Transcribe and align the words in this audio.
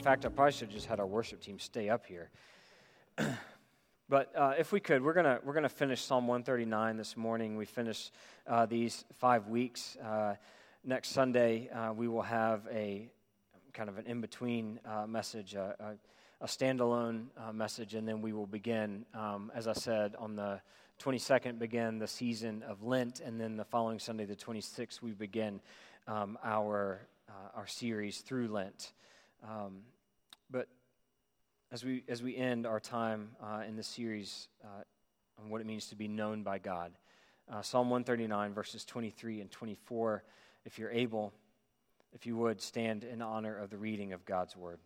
fact, 0.00 0.24
I 0.24 0.30
probably 0.30 0.52
should 0.52 0.68
have 0.68 0.74
just 0.74 0.86
had 0.86 0.98
our 0.98 1.06
worship 1.06 1.42
team 1.42 1.58
stay 1.58 1.90
up 1.90 2.06
here. 2.06 2.30
but 4.08 4.32
uh, 4.34 4.54
if 4.58 4.72
we 4.72 4.80
could, 4.80 5.02
we're 5.02 5.12
gonna 5.12 5.40
we're 5.44 5.52
gonna 5.52 5.68
finish 5.68 6.02
Psalm 6.02 6.26
139 6.26 6.96
this 6.96 7.18
morning. 7.18 7.54
We 7.54 7.66
finish 7.66 8.10
uh, 8.46 8.64
these 8.64 9.04
five 9.18 9.48
weeks. 9.48 9.98
Uh, 10.02 10.36
next 10.84 11.10
Sunday, 11.10 11.68
uh, 11.68 11.92
we 11.92 12.08
will 12.08 12.22
have 12.22 12.66
a 12.72 13.10
kind 13.74 13.90
of 13.90 13.98
an 13.98 14.06
in 14.06 14.22
between 14.22 14.80
uh, 14.86 15.06
message, 15.06 15.54
a, 15.54 15.96
a, 16.40 16.46
standalone 16.46 17.26
message, 17.52 17.94
and 17.94 18.08
then 18.08 18.22
we 18.22 18.32
will 18.32 18.46
begin, 18.46 19.04
um, 19.14 19.52
as 19.54 19.68
I 19.68 19.74
said, 19.74 20.16
on 20.18 20.34
the 20.34 20.62
22nd, 20.98 21.58
begin 21.58 21.98
the 21.98 22.08
season 22.08 22.64
of 22.66 22.82
Lent, 22.82 23.20
and 23.20 23.38
then 23.38 23.58
the 23.58 23.66
following 23.66 23.98
Sunday, 23.98 24.24
the 24.24 24.34
26th, 24.34 25.02
we 25.02 25.10
begin 25.10 25.60
um, 26.08 26.38
our 26.42 27.02
uh, 27.28 27.58
our 27.58 27.66
series 27.66 28.20
through 28.20 28.48
Lent. 28.48 28.92
Um, 29.42 29.80
but 30.50 30.68
as 31.72 31.84
we 31.84 32.04
as 32.08 32.22
we 32.22 32.36
end 32.36 32.66
our 32.66 32.80
time 32.80 33.30
uh, 33.42 33.62
in 33.66 33.76
this 33.76 33.86
series 33.86 34.48
uh, 34.64 34.82
on 35.42 35.50
what 35.50 35.60
it 35.60 35.66
means 35.66 35.86
to 35.88 35.94
be 35.94 36.08
known 36.08 36.42
by 36.42 36.58
God, 36.58 36.92
uh, 37.50 37.62
Psalm 37.62 37.90
139 37.90 38.52
verses 38.52 38.84
23 38.84 39.40
and 39.40 39.50
24. 39.50 40.22
If 40.66 40.78
you're 40.78 40.90
able, 40.90 41.32
if 42.12 42.26
you 42.26 42.36
would 42.36 42.60
stand 42.60 43.04
in 43.04 43.22
honor 43.22 43.56
of 43.56 43.70
the 43.70 43.78
reading 43.78 44.12
of 44.12 44.24
God's 44.24 44.56
word. 44.56 44.78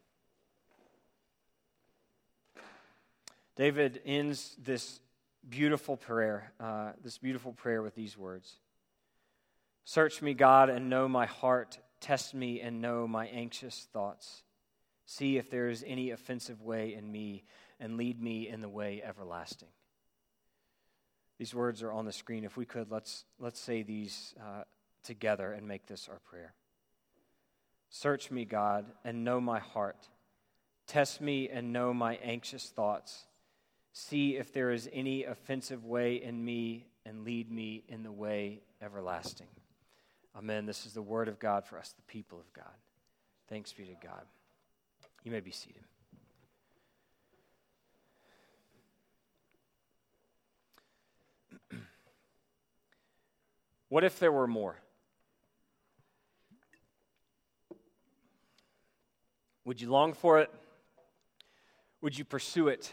David 3.56 4.00
ends 4.04 4.56
this 4.62 5.00
beautiful 5.48 5.96
prayer, 5.96 6.52
uh, 6.58 6.92
this 7.02 7.18
beautiful 7.18 7.52
prayer 7.52 7.82
with 7.82 7.94
these 7.94 8.16
words 8.16 8.56
Search 9.86 10.22
me, 10.22 10.32
God, 10.32 10.70
and 10.70 10.88
know 10.88 11.08
my 11.08 11.26
heart. 11.26 11.78
Test 12.04 12.34
me 12.34 12.60
and 12.60 12.82
know 12.82 13.08
my 13.08 13.28
anxious 13.28 13.88
thoughts. 13.90 14.42
See 15.06 15.38
if 15.38 15.48
there 15.48 15.70
is 15.70 15.82
any 15.86 16.10
offensive 16.10 16.60
way 16.60 16.92
in 16.92 17.10
me, 17.10 17.44
and 17.80 17.96
lead 17.96 18.20
me 18.20 18.46
in 18.46 18.60
the 18.60 18.68
way 18.68 19.02
everlasting. 19.02 19.70
These 21.38 21.54
words 21.54 21.82
are 21.82 21.90
on 21.90 22.04
the 22.04 22.12
screen. 22.12 22.44
If 22.44 22.58
we 22.58 22.66
could, 22.66 22.90
let's, 22.90 23.24
let's 23.38 23.58
say 23.58 23.82
these 23.82 24.34
uh, 24.38 24.64
together 25.02 25.52
and 25.52 25.66
make 25.66 25.86
this 25.86 26.06
our 26.10 26.18
prayer. 26.18 26.52
Search 27.88 28.30
me, 28.30 28.44
God, 28.44 28.84
and 29.02 29.24
know 29.24 29.40
my 29.40 29.60
heart. 29.60 30.10
Test 30.86 31.22
me 31.22 31.48
and 31.48 31.72
know 31.72 31.94
my 31.94 32.16
anxious 32.16 32.68
thoughts. 32.68 33.24
See 33.94 34.36
if 34.36 34.52
there 34.52 34.72
is 34.72 34.90
any 34.92 35.24
offensive 35.24 35.86
way 35.86 36.16
in 36.16 36.44
me, 36.44 36.84
and 37.06 37.24
lead 37.24 37.50
me 37.50 37.82
in 37.88 38.02
the 38.02 38.12
way 38.12 38.60
everlasting. 38.82 39.48
Amen. 40.36 40.66
This 40.66 40.84
is 40.84 40.92
the 40.92 41.02
word 41.02 41.28
of 41.28 41.38
God 41.38 41.64
for 41.64 41.78
us, 41.78 41.92
the 41.92 42.02
people 42.02 42.40
of 42.40 42.52
God. 42.52 42.74
Thanks 43.48 43.72
be 43.72 43.84
to 43.84 43.94
God. 44.02 44.22
You 45.22 45.30
may 45.30 45.40
be 45.40 45.52
seated. 45.52 45.84
what 53.88 54.02
if 54.02 54.18
there 54.18 54.32
were 54.32 54.46
more? 54.46 54.76
Would 59.64 59.80
you 59.80 59.90
long 59.90 60.12
for 60.12 60.40
it? 60.40 60.50
Would 62.02 62.18
you 62.18 62.24
pursue 62.24 62.68
it? 62.68 62.92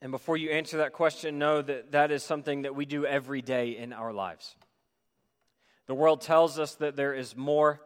And 0.00 0.10
before 0.10 0.36
you 0.36 0.50
answer 0.50 0.78
that 0.78 0.92
question, 0.92 1.38
know 1.38 1.60
that 1.60 1.92
that 1.92 2.10
is 2.10 2.22
something 2.22 2.62
that 2.62 2.74
we 2.74 2.86
do 2.86 3.04
every 3.04 3.42
day 3.42 3.76
in 3.76 3.92
our 3.92 4.12
lives. 4.12 4.56
The 5.86 5.94
world 5.94 6.20
tells 6.20 6.58
us 6.58 6.74
that 6.76 6.96
there 6.96 7.14
is 7.14 7.36
more. 7.36 7.80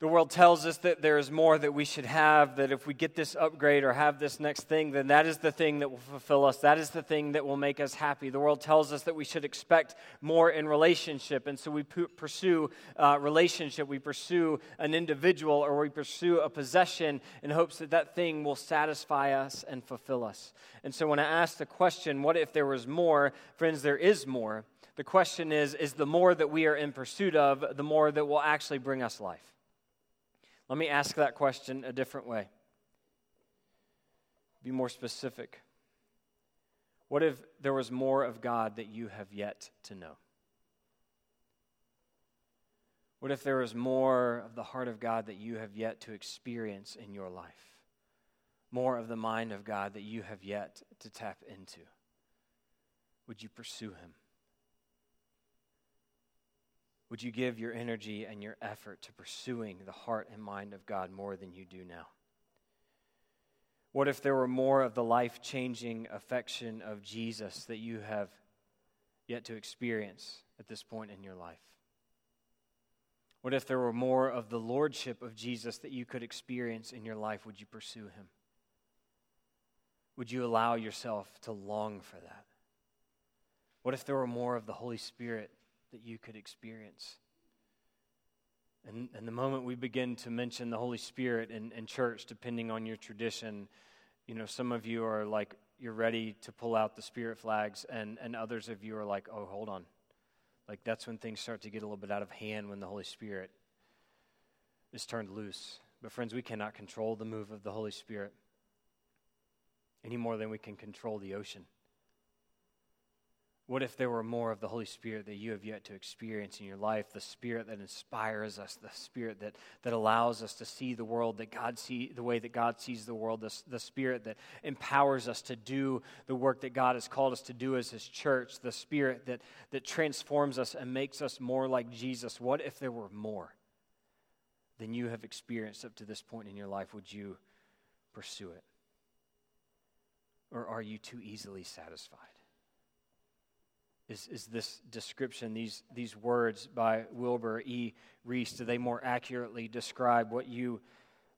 The 0.00 0.06
world 0.06 0.30
tells 0.30 0.64
us 0.64 0.76
that 0.78 1.02
there 1.02 1.18
is 1.18 1.28
more 1.28 1.58
that 1.58 1.74
we 1.74 1.84
should 1.84 2.06
have, 2.06 2.54
that 2.56 2.70
if 2.70 2.86
we 2.86 2.94
get 2.94 3.16
this 3.16 3.34
upgrade 3.34 3.82
or 3.82 3.92
have 3.92 4.20
this 4.20 4.38
next 4.38 4.68
thing, 4.68 4.92
then 4.92 5.08
that 5.08 5.26
is 5.26 5.38
the 5.38 5.50
thing 5.50 5.80
that 5.80 5.90
will 5.90 5.98
fulfill 5.98 6.44
us. 6.44 6.58
That 6.58 6.78
is 6.78 6.90
the 6.90 7.02
thing 7.02 7.32
that 7.32 7.44
will 7.44 7.56
make 7.56 7.80
us 7.80 7.94
happy. 7.94 8.30
The 8.30 8.38
world 8.38 8.60
tells 8.60 8.92
us 8.92 9.02
that 9.04 9.16
we 9.16 9.24
should 9.24 9.44
expect 9.44 9.96
more 10.20 10.50
in 10.50 10.68
relationship, 10.68 11.48
and 11.48 11.58
so 11.58 11.72
we 11.72 11.82
pursue 11.82 12.70
uh, 12.96 13.18
relationship. 13.20 13.88
We 13.88 13.98
pursue 13.98 14.60
an 14.78 14.94
individual 14.94 15.56
or 15.56 15.76
we 15.80 15.88
pursue 15.88 16.38
a 16.38 16.48
possession 16.48 17.20
in 17.42 17.50
hopes 17.50 17.78
that 17.78 17.90
that 17.90 18.14
thing 18.14 18.44
will 18.44 18.54
satisfy 18.54 19.32
us 19.32 19.64
and 19.68 19.82
fulfill 19.82 20.22
us. 20.22 20.52
And 20.84 20.94
so 20.94 21.08
when 21.08 21.18
I 21.18 21.24
ask 21.24 21.58
the 21.58 21.66
question, 21.66 22.22
what 22.22 22.36
if 22.36 22.52
there 22.52 22.66
was 22.66 22.86
more? 22.86 23.32
Friends, 23.56 23.82
there 23.82 23.96
is 23.96 24.28
more. 24.28 24.64
The 24.98 25.04
question 25.04 25.52
is 25.52 25.74
is 25.74 25.92
the 25.92 26.06
more 26.06 26.34
that 26.34 26.50
we 26.50 26.66
are 26.66 26.74
in 26.74 26.90
pursuit 26.90 27.36
of, 27.36 27.64
the 27.76 27.84
more 27.84 28.10
that 28.10 28.24
will 28.24 28.40
actually 28.40 28.78
bring 28.78 29.00
us 29.00 29.20
life? 29.20 29.54
Let 30.68 30.76
me 30.76 30.88
ask 30.88 31.14
that 31.14 31.36
question 31.36 31.84
a 31.84 31.92
different 31.92 32.26
way. 32.26 32.48
Be 34.64 34.72
more 34.72 34.88
specific. 34.88 35.60
What 37.06 37.22
if 37.22 37.40
there 37.60 37.72
was 37.72 37.92
more 37.92 38.24
of 38.24 38.40
God 38.40 38.74
that 38.74 38.88
you 38.88 39.06
have 39.06 39.32
yet 39.32 39.70
to 39.84 39.94
know? 39.94 40.16
What 43.20 43.30
if 43.30 43.44
there 43.44 43.58
was 43.58 43.76
more 43.76 44.42
of 44.44 44.56
the 44.56 44.64
heart 44.64 44.88
of 44.88 44.98
God 44.98 45.26
that 45.26 45.36
you 45.36 45.58
have 45.58 45.76
yet 45.76 46.00
to 46.02 46.12
experience 46.12 46.96
in 46.96 47.14
your 47.14 47.30
life? 47.30 47.76
More 48.72 48.98
of 48.98 49.06
the 49.06 49.16
mind 49.16 49.52
of 49.52 49.64
God 49.64 49.94
that 49.94 50.02
you 50.02 50.22
have 50.22 50.42
yet 50.42 50.82
to 50.98 51.08
tap 51.08 51.38
into? 51.46 51.82
Would 53.28 53.44
you 53.44 53.48
pursue 53.48 53.90
Him? 53.90 54.14
Would 57.10 57.22
you 57.22 57.30
give 57.30 57.58
your 57.58 57.72
energy 57.72 58.24
and 58.24 58.42
your 58.42 58.56
effort 58.60 59.00
to 59.02 59.12
pursuing 59.12 59.78
the 59.84 59.92
heart 59.92 60.28
and 60.32 60.42
mind 60.42 60.74
of 60.74 60.84
God 60.84 61.10
more 61.10 61.36
than 61.36 61.52
you 61.52 61.64
do 61.64 61.84
now? 61.84 62.08
What 63.92 64.08
if 64.08 64.20
there 64.20 64.34
were 64.34 64.48
more 64.48 64.82
of 64.82 64.94
the 64.94 65.02
life 65.02 65.40
changing 65.40 66.06
affection 66.12 66.82
of 66.82 67.02
Jesus 67.02 67.64
that 67.64 67.78
you 67.78 68.00
have 68.00 68.28
yet 69.26 69.44
to 69.44 69.56
experience 69.56 70.42
at 70.60 70.68
this 70.68 70.82
point 70.82 71.10
in 71.10 71.22
your 71.22 71.34
life? 71.34 71.58
What 73.40 73.54
if 73.54 73.66
there 73.66 73.78
were 73.78 73.92
more 73.92 74.28
of 74.28 74.50
the 74.50 74.58
lordship 74.58 75.22
of 75.22 75.34
Jesus 75.34 75.78
that 75.78 75.92
you 75.92 76.04
could 76.04 76.22
experience 76.22 76.92
in 76.92 77.04
your 77.04 77.16
life? 77.16 77.46
Would 77.46 77.58
you 77.58 77.66
pursue 77.66 78.04
him? 78.04 78.28
Would 80.16 80.30
you 80.30 80.44
allow 80.44 80.74
yourself 80.74 81.40
to 81.42 81.52
long 81.52 82.00
for 82.00 82.16
that? 82.16 82.44
What 83.82 83.94
if 83.94 84.04
there 84.04 84.16
were 84.16 84.26
more 84.26 84.56
of 84.56 84.66
the 84.66 84.72
Holy 84.72 84.96
Spirit 84.96 85.50
that 85.92 86.02
you 86.04 86.18
could 86.18 86.36
experience. 86.36 87.16
And, 88.86 89.08
and 89.14 89.26
the 89.26 89.32
moment 89.32 89.64
we 89.64 89.74
begin 89.74 90.16
to 90.16 90.30
mention 90.30 90.70
the 90.70 90.78
Holy 90.78 90.98
Spirit 90.98 91.50
in, 91.50 91.72
in 91.72 91.86
church, 91.86 92.26
depending 92.26 92.70
on 92.70 92.86
your 92.86 92.96
tradition, 92.96 93.68
you 94.26 94.34
know, 94.34 94.46
some 94.46 94.72
of 94.72 94.86
you 94.86 95.04
are 95.04 95.24
like, 95.24 95.54
you're 95.78 95.92
ready 95.92 96.36
to 96.42 96.52
pull 96.52 96.74
out 96.74 96.96
the 96.96 97.02
spirit 97.02 97.38
flags, 97.38 97.86
and, 97.88 98.18
and 98.20 98.34
others 98.34 98.68
of 98.68 98.82
you 98.82 98.96
are 98.96 99.04
like, 99.04 99.28
oh, 99.32 99.46
hold 99.46 99.68
on. 99.68 99.84
Like, 100.68 100.80
that's 100.84 101.06
when 101.06 101.18
things 101.18 101.40
start 101.40 101.62
to 101.62 101.70
get 101.70 101.82
a 101.82 101.86
little 101.86 101.96
bit 101.96 102.10
out 102.10 102.22
of 102.22 102.30
hand 102.30 102.68
when 102.68 102.80
the 102.80 102.86
Holy 102.86 103.04
Spirit 103.04 103.50
is 104.92 105.06
turned 105.06 105.30
loose. 105.30 105.80
But, 106.02 106.12
friends, 106.12 106.34
we 106.34 106.42
cannot 106.42 106.74
control 106.74 107.16
the 107.16 107.24
move 107.24 107.50
of 107.50 107.62
the 107.62 107.72
Holy 107.72 107.90
Spirit 107.90 108.32
any 110.04 110.16
more 110.16 110.36
than 110.36 110.50
we 110.50 110.58
can 110.58 110.76
control 110.76 111.18
the 111.18 111.34
ocean. 111.34 111.64
What 113.68 113.82
if 113.82 113.98
there 113.98 114.08
were 114.08 114.22
more 114.22 114.50
of 114.50 114.60
the 114.60 114.68
Holy 114.68 114.86
Spirit 114.86 115.26
that 115.26 115.34
you 115.34 115.50
have 115.50 115.62
yet 115.62 115.84
to 115.84 115.94
experience 115.94 116.58
in 116.58 116.64
your 116.64 116.78
life? 116.78 117.12
The 117.12 117.20
Spirit 117.20 117.66
that 117.66 117.80
inspires 117.80 118.58
us, 118.58 118.78
the 118.80 118.88
Spirit 118.94 119.40
that, 119.40 119.56
that 119.82 119.92
allows 119.92 120.42
us 120.42 120.54
to 120.54 120.64
see 120.64 120.94
the 120.94 121.04
world 121.04 121.36
that 121.36 121.50
God 121.50 121.78
see 121.78 122.10
the 122.16 122.22
way 122.22 122.38
that 122.38 122.52
God 122.52 122.80
sees 122.80 123.04
the 123.04 123.14
world, 123.14 123.42
the, 123.42 123.54
the 123.68 123.78
Spirit 123.78 124.24
that 124.24 124.38
empowers 124.62 125.28
us 125.28 125.42
to 125.42 125.54
do 125.54 126.00
the 126.26 126.34
work 126.34 126.62
that 126.62 126.72
God 126.72 126.96
has 126.96 127.08
called 127.08 127.34
us 127.34 127.42
to 127.42 127.52
do 127.52 127.76
as 127.76 127.90
His 127.90 128.08
church, 128.08 128.58
the 128.60 128.72
Spirit 128.72 129.26
that, 129.26 129.42
that 129.70 129.84
transforms 129.84 130.58
us 130.58 130.74
and 130.74 130.94
makes 130.94 131.20
us 131.20 131.38
more 131.38 131.68
like 131.68 131.90
Jesus. 131.90 132.40
What 132.40 132.62
if 132.62 132.78
there 132.78 132.90
were 132.90 133.10
more 133.10 133.54
than 134.78 134.94
you 134.94 135.08
have 135.08 135.24
experienced 135.24 135.84
up 135.84 135.94
to 135.96 136.06
this 136.06 136.22
point 136.22 136.48
in 136.48 136.56
your 136.56 136.68
life? 136.68 136.94
Would 136.94 137.12
you 137.12 137.36
pursue 138.14 138.48
it? 138.48 138.64
Or 140.50 140.66
are 140.66 140.80
you 140.80 140.96
too 140.96 141.20
easily 141.22 141.64
satisfied? 141.64 142.37
Is, 144.08 144.26
is 144.28 144.46
this 144.46 144.80
description, 144.90 145.52
these, 145.52 145.82
these 145.94 146.16
words 146.16 146.66
by 146.66 147.04
Wilbur 147.12 147.60
E. 147.60 147.92
Rees, 148.24 148.52
do 148.52 148.64
they 148.64 148.78
more 148.78 149.02
accurately 149.04 149.68
describe 149.68 150.30
what 150.30 150.48
you 150.48 150.80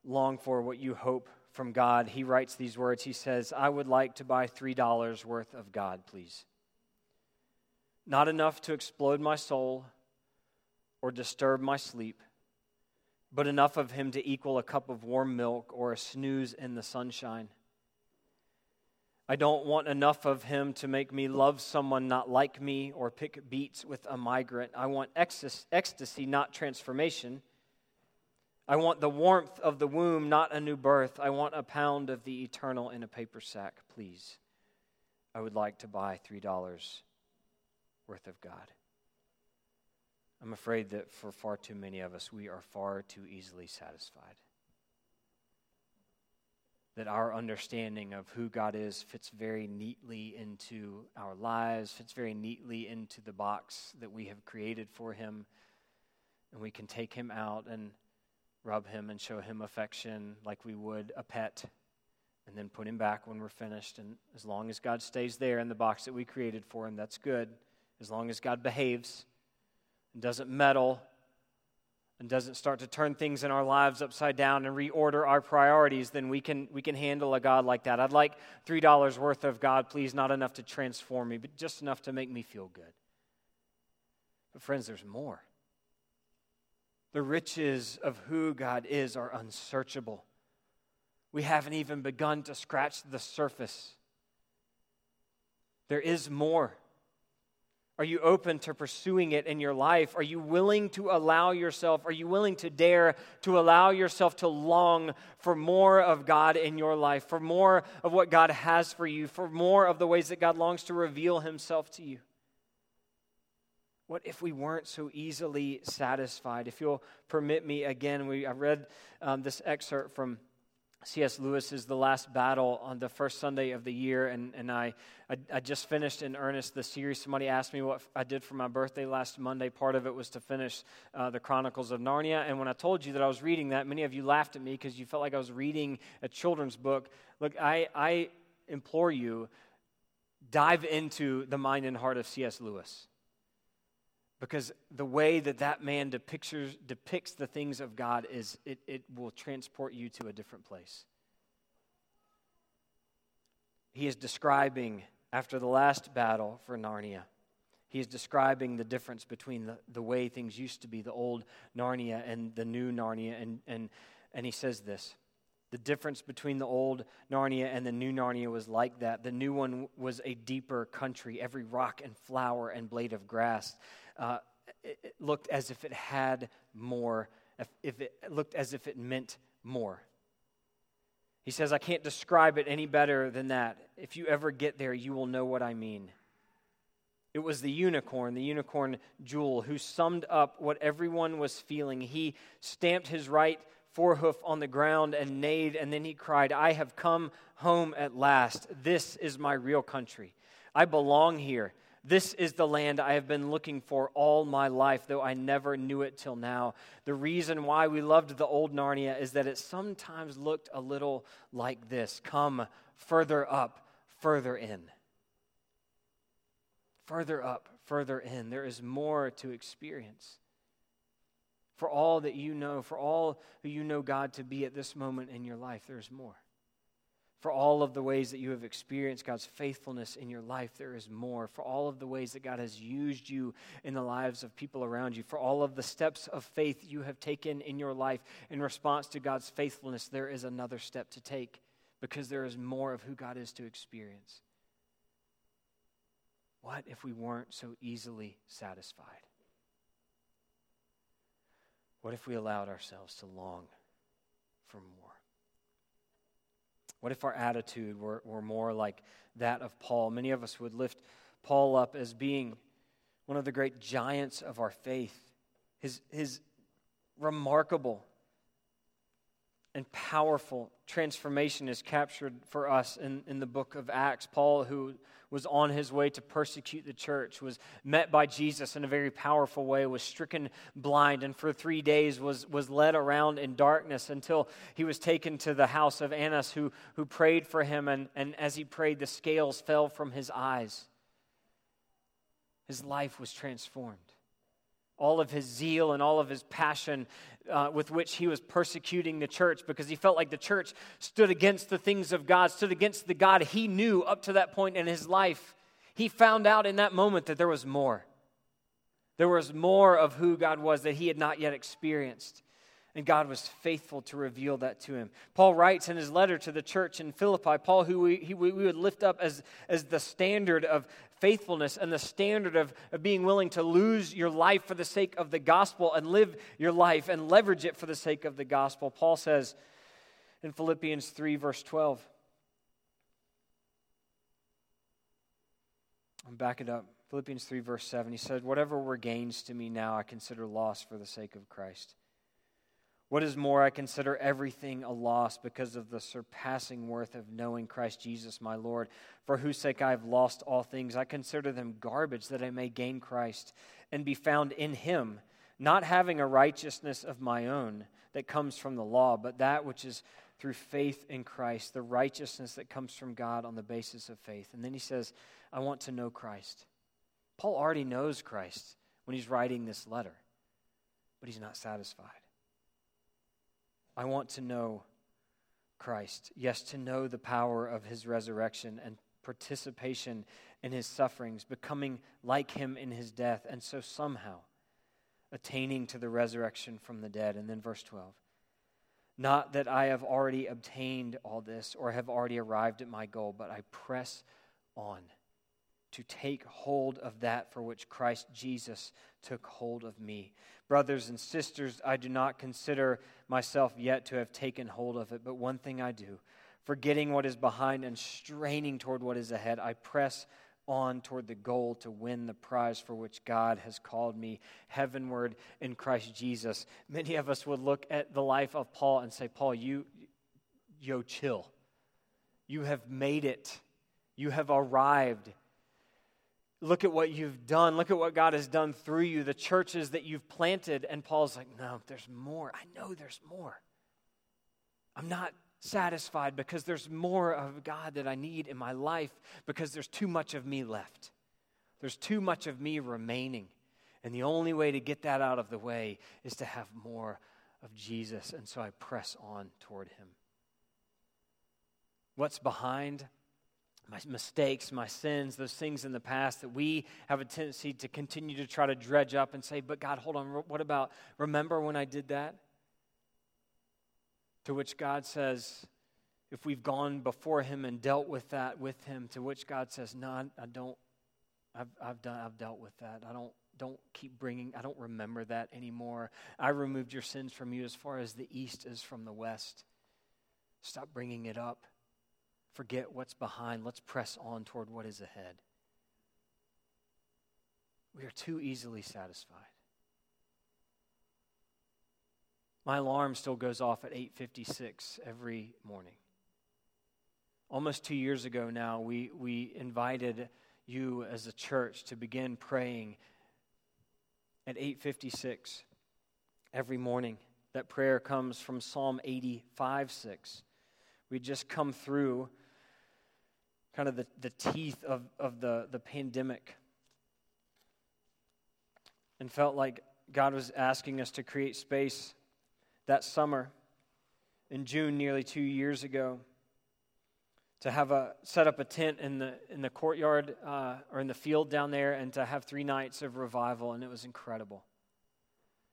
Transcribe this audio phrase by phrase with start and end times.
[0.05, 2.07] long for, what you hope from God?
[2.07, 3.03] He writes these words.
[3.03, 6.45] He says, I would like to buy $3 worth of God, please.
[8.07, 9.85] Not enough to explode my soul
[11.03, 12.23] or disturb my sleep,
[13.33, 16.77] but enough of Him to equal a cup of warm milk or a snooze in
[16.77, 17.49] the sunshine
[19.31, 23.13] I don't want enough of him to make me love someone not like me or
[23.13, 24.73] pick beets with a migrant.
[24.77, 27.41] I want ecstasy, not transformation.
[28.67, 31.21] I want the warmth of the womb, not a new birth.
[31.21, 34.37] I want a pound of the eternal in a paper sack, please.
[35.33, 37.03] I would like to buy $3
[38.09, 38.73] worth of God.
[40.43, 44.35] I'm afraid that for far too many of us, we are far too easily satisfied
[47.01, 52.35] that our understanding of who God is fits very neatly into our lives, fits very
[52.35, 55.47] neatly into the box that we have created for Him.
[56.53, 57.93] And we can take Him out and
[58.65, 61.65] rub Him and show Him affection like we would a pet,
[62.47, 63.99] and then put Him back when we're finished.
[63.99, 66.97] And as long as God stays there in the box that we created for Him,
[66.97, 67.49] that's good.
[68.03, 69.25] As long as God behaves
[70.13, 71.01] and doesn't meddle
[72.21, 76.11] and doesn't start to turn things in our lives upside down and reorder our priorities,
[76.11, 77.99] then we can, we can handle a God like that.
[77.99, 78.35] I'd like
[78.67, 82.31] $3 worth of God, please, not enough to transform me, but just enough to make
[82.31, 82.93] me feel good.
[84.53, 85.43] But, friends, there's more.
[87.13, 90.25] The riches of who God is are unsearchable.
[91.33, 93.95] We haven't even begun to scratch the surface.
[95.89, 96.75] There is more.
[98.01, 100.17] Are you open to pursuing it in your life?
[100.17, 104.49] Are you willing to allow yourself, are you willing to dare to allow yourself to
[104.49, 109.07] long for more of God in your life, for more of what God has for
[109.07, 112.21] you, for more of the ways that God longs to reveal himself to you?
[114.07, 116.69] What if we weren't so easily satisfied?
[116.69, 118.87] If you'll permit me again, we, I read
[119.21, 120.39] um, this excerpt from
[121.05, 121.39] C.S.
[121.39, 124.93] Lewis is The Last Battle on the first Sunday of the year, and, and I,
[125.31, 127.23] I, I, just finished in earnest the series.
[127.23, 129.71] Somebody asked me what I did for my birthday last Monday.
[129.71, 133.07] Part of it was to finish uh, the Chronicles of Narnia, and when I told
[133.07, 135.23] you that I was reading that, many of you laughed at me because you felt
[135.23, 137.09] like I was reading a children's book.
[137.41, 138.29] Look, I, I
[138.69, 139.49] implore you,
[140.51, 142.61] dive into the mind and heart of C.S.
[142.61, 143.07] Lewis
[144.41, 146.55] because the way that that man depicts,
[146.87, 151.05] depicts the things of God is it, it will transport you to a different place.
[153.93, 155.03] He is describing,
[155.33, 157.23] after the last battle for Narnia,
[157.89, 161.45] he is describing the difference between the, the way things used to be, the old
[161.77, 163.41] Narnia and the new Narnia.
[163.41, 163.91] And, and,
[164.33, 165.15] and he says this
[165.71, 169.23] the difference between the old Narnia and the new Narnia was like that.
[169.23, 173.77] The new one was a deeper country, every rock and flower and blade of grass
[174.19, 174.39] uh,
[174.85, 177.29] it, looked as if it had more,
[177.83, 180.03] if it looked as if it meant more.
[181.45, 183.79] He says, I can't describe it any better than that.
[183.97, 186.11] If you ever get there, you will know what I mean.
[187.33, 192.01] It was the unicorn, the unicorn Jewel, who summed up what everyone was feeling.
[192.01, 193.61] He stamped his right
[193.97, 198.17] forehoof on the ground and neighed, and then he cried, I have come home at
[198.17, 198.67] last.
[198.83, 200.35] This is my real country.
[200.75, 201.73] I belong here.
[202.03, 205.77] This is the land I have been looking for all my life, though I never
[205.77, 206.75] knew it till now.
[207.05, 211.27] The reason why we loved the old Narnia is that it sometimes looked a little
[211.53, 212.67] like this come
[212.97, 213.87] further up,
[214.21, 214.81] further in.
[217.05, 218.49] Further up, further in.
[218.49, 220.39] There is more to experience.
[221.81, 224.95] For all that you know, for all who you know God to be at this
[224.95, 226.37] moment in your life, there's more.
[227.39, 230.95] For all of the ways that you have experienced God's faithfulness in your life, there
[230.95, 231.49] is more.
[231.49, 234.85] For all of the ways that God has used you in the lives of people
[234.85, 238.21] around you, for all of the steps of faith you have taken in your life
[238.51, 241.63] in response to God's faithfulness, there is another step to take
[242.03, 244.43] because there is more of who God is to experience.
[246.61, 249.30] What if we weren't so easily satisfied?
[252.03, 253.65] What if we allowed ourselves to long
[254.67, 255.11] for more?
[257.01, 259.03] What if our attitude were, were more like
[259.37, 260.11] that of Paul?
[260.11, 260.99] Many of us would lift
[261.43, 262.57] Paul up as being
[263.27, 265.17] one of the great giants of our faith.
[265.79, 266.41] His, his
[267.19, 268.05] remarkable
[269.75, 274.27] and powerful transformation is captured for us in, in the book of Acts.
[274.27, 274.95] Paul, who
[275.31, 279.13] was on his way to persecute the church, was met by Jesus in a very
[279.13, 284.11] powerful way, was stricken blind, and for three days was, was led around in darkness
[284.11, 287.87] until he was taken to the house of Annas, who, who prayed for him.
[287.87, 290.87] And, and as he prayed, the scales fell from his eyes.
[292.67, 294.10] His life was transformed
[295.01, 297.09] all of his zeal and all of his passion
[297.51, 301.31] uh, with which he was persecuting the church because he felt like the church stood
[301.31, 304.77] against the things of God, stood against the God he knew up to that point
[304.77, 305.55] in his life.
[305.95, 308.05] He found out in that moment that there was more.
[309.17, 312.43] There was more of who God was that he had not yet experienced.
[312.95, 315.11] And God was faithful to reveal that to him.
[315.35, 318.51] Paul writes in his letter to the church in Philippi, Paul, who we, he, we
[318.51, 320.89] would lift up as, as the standard of
[321.21, 325.15] faithfulness and the standard of, of being willing to lose your life for the sake
[325.17, 328.45] of the gospel and live your life and leverage it for the sake of the
[328.45, 328.91] gospel.
[328.91, 329.55] Paul says
[330.43, 332.01] in Philippians 3, verse 12,
[336.29, 336.87] I'm back it up.
[337.11, 338.13] Philippians 3, verse 7.
[338.13, 341.49] He said, Whatever were gains to me now, I consider loss for the sake of
[341.49, 341.95] Christ.
[343.11, 347.67] What is more, I consider everything a loss because of the surpassing worth of knowing
[347.67, 348.89] Christ Jesus my Lord,
[349.25, 350.95] for whose sake I have lost all things.
[350.95, 353.53] I consider them garbage that I may gain Christ
[353.91, 355.19] and be found in him,
[355.59, 359.85] not having a righteousness of my own that comes from the law, but that which
[359.85, 360.05] is
[360.39, 364.51] through faith in Christ, the righteousness that comes from God on the basis of faith.
[364.55, 365.13] And then he says,
[365.53, 366.65] I want to know Christ.
[367.39, 370.15] Paul already knows Christ when he's writing this letter,
[371.19, 372.20] but he's not satisfied.
[374.01, 374.83] I want to know
[375.79, 376.33] Christ.
[376.35, 380.25] Yes, to know the power of his resurrection and participation
[380.63, 384.37] in his sufferings, becoming like him in his death, and so somehow
[385.33, 387.37] attaining to the resurrection from the dead.
[387.37, 388.15] And then verse 12.
[389.19, 393.35] Not that I have already obtained all this or have already arrived at my goal,
[393.37, 394.23] but I press
[394.77, 395.01] on
[395.93, 398.93] to take hold of that for which Christ Jesus
[399.23, 400.33] took hold of me.
[400.69, 405.23] Brothers and sisters, I do not consider myself yet to have taken hold of it,
[405.25, 406.21] but one thing I do,
[406.65, 410.27] forgetting what is behind and straining toward what is ahead, I press
[410.69, 415.35] on toward the goal to win the prize for which God has called me heavenward
[415.61, 416.67] in Christ Jesus.
[416.89, 419.85] Many of us would look at the life of Paul and say, Paul, you,
[420.81, 421.51] yo, chill.
[422.47, 423.61] You have made it.
[424.17, 425.33] You have arrived.
[426.61, 427.77] Look at what you've done.
[427.77, 430.85] Look at what God has done through you, the churches that you've planted.
[430.89, 432.53] And Paul's like, No, there's more.
[432.55, 433.61] I know there's more.
[434.95, 439.13] I'm not satisfied because there's more of God that I need in my life
[439.47, 441.11] because there's too much of me left.
[441.81, 443.49] There's too much of me remaining.
[444.03, 447.19] And the only way to get that out of the way is to have more
[447.63, 448.33] of Jesus.
[448.33, 450.09] And so I press on toward him.
[452.17, 453.07] What's behind?
[453.91, 457.89] My mistakes, my sins, those things in the past that we have a tendency to
[457.89, 461.61] continue to try to dredge up and say, but God, hold on, what about, remember
[461.61, 462.37] when I did that?
[464.45, 465.67] To which God says,
[466.31, 469.95] if we've gone before Him and dealt with that with Him, to which God says,
[469.95, 470.77] no, I, I don't,
[471.55, 473.03] I've, I've, done, I've dealt with that.
[473.09, 476.13] I don't, don't keep bringing, I don't remember that anymore.
[476.39, 479.65] I removed your sins from you as far as the east is from the west.
[480.63, 481.65] Stop bringing it up
[482.53, 483.65] forget what's behind.
[483.65, 485.37] Let's press on toward what is ahead.
[487.97, 489.39] We are too easily satisfied.
[492.65, 495.95] My alarm still goes off at 8:56 every morning.
[497.49, 500.29] Almost 2 years ago now, we we invited
[500.67, 502.97] you as a church to begin praying
[504.47, 505.65] at 8:56
[506.53, 507.19] every morning.
[507.53, 510.43] That prayer comes from Psalm 85 6.
[511.09, 512.31] We just come through
[513.75, 516.57] kind of the, the teeth of, of the, the pandemic
[519.21, 519.81] and felt like
[520.13, 522.15] God was asking us to create space
[522.87, 523.51] that summer
[524.51, 526.19] in June, nearly two years ago,
[527.61, 531.07] to have a set up a tent in the in the courtyard uh, or in
[531.07, 534.65] the field down there, and to have three nights of revival, and it was incredible.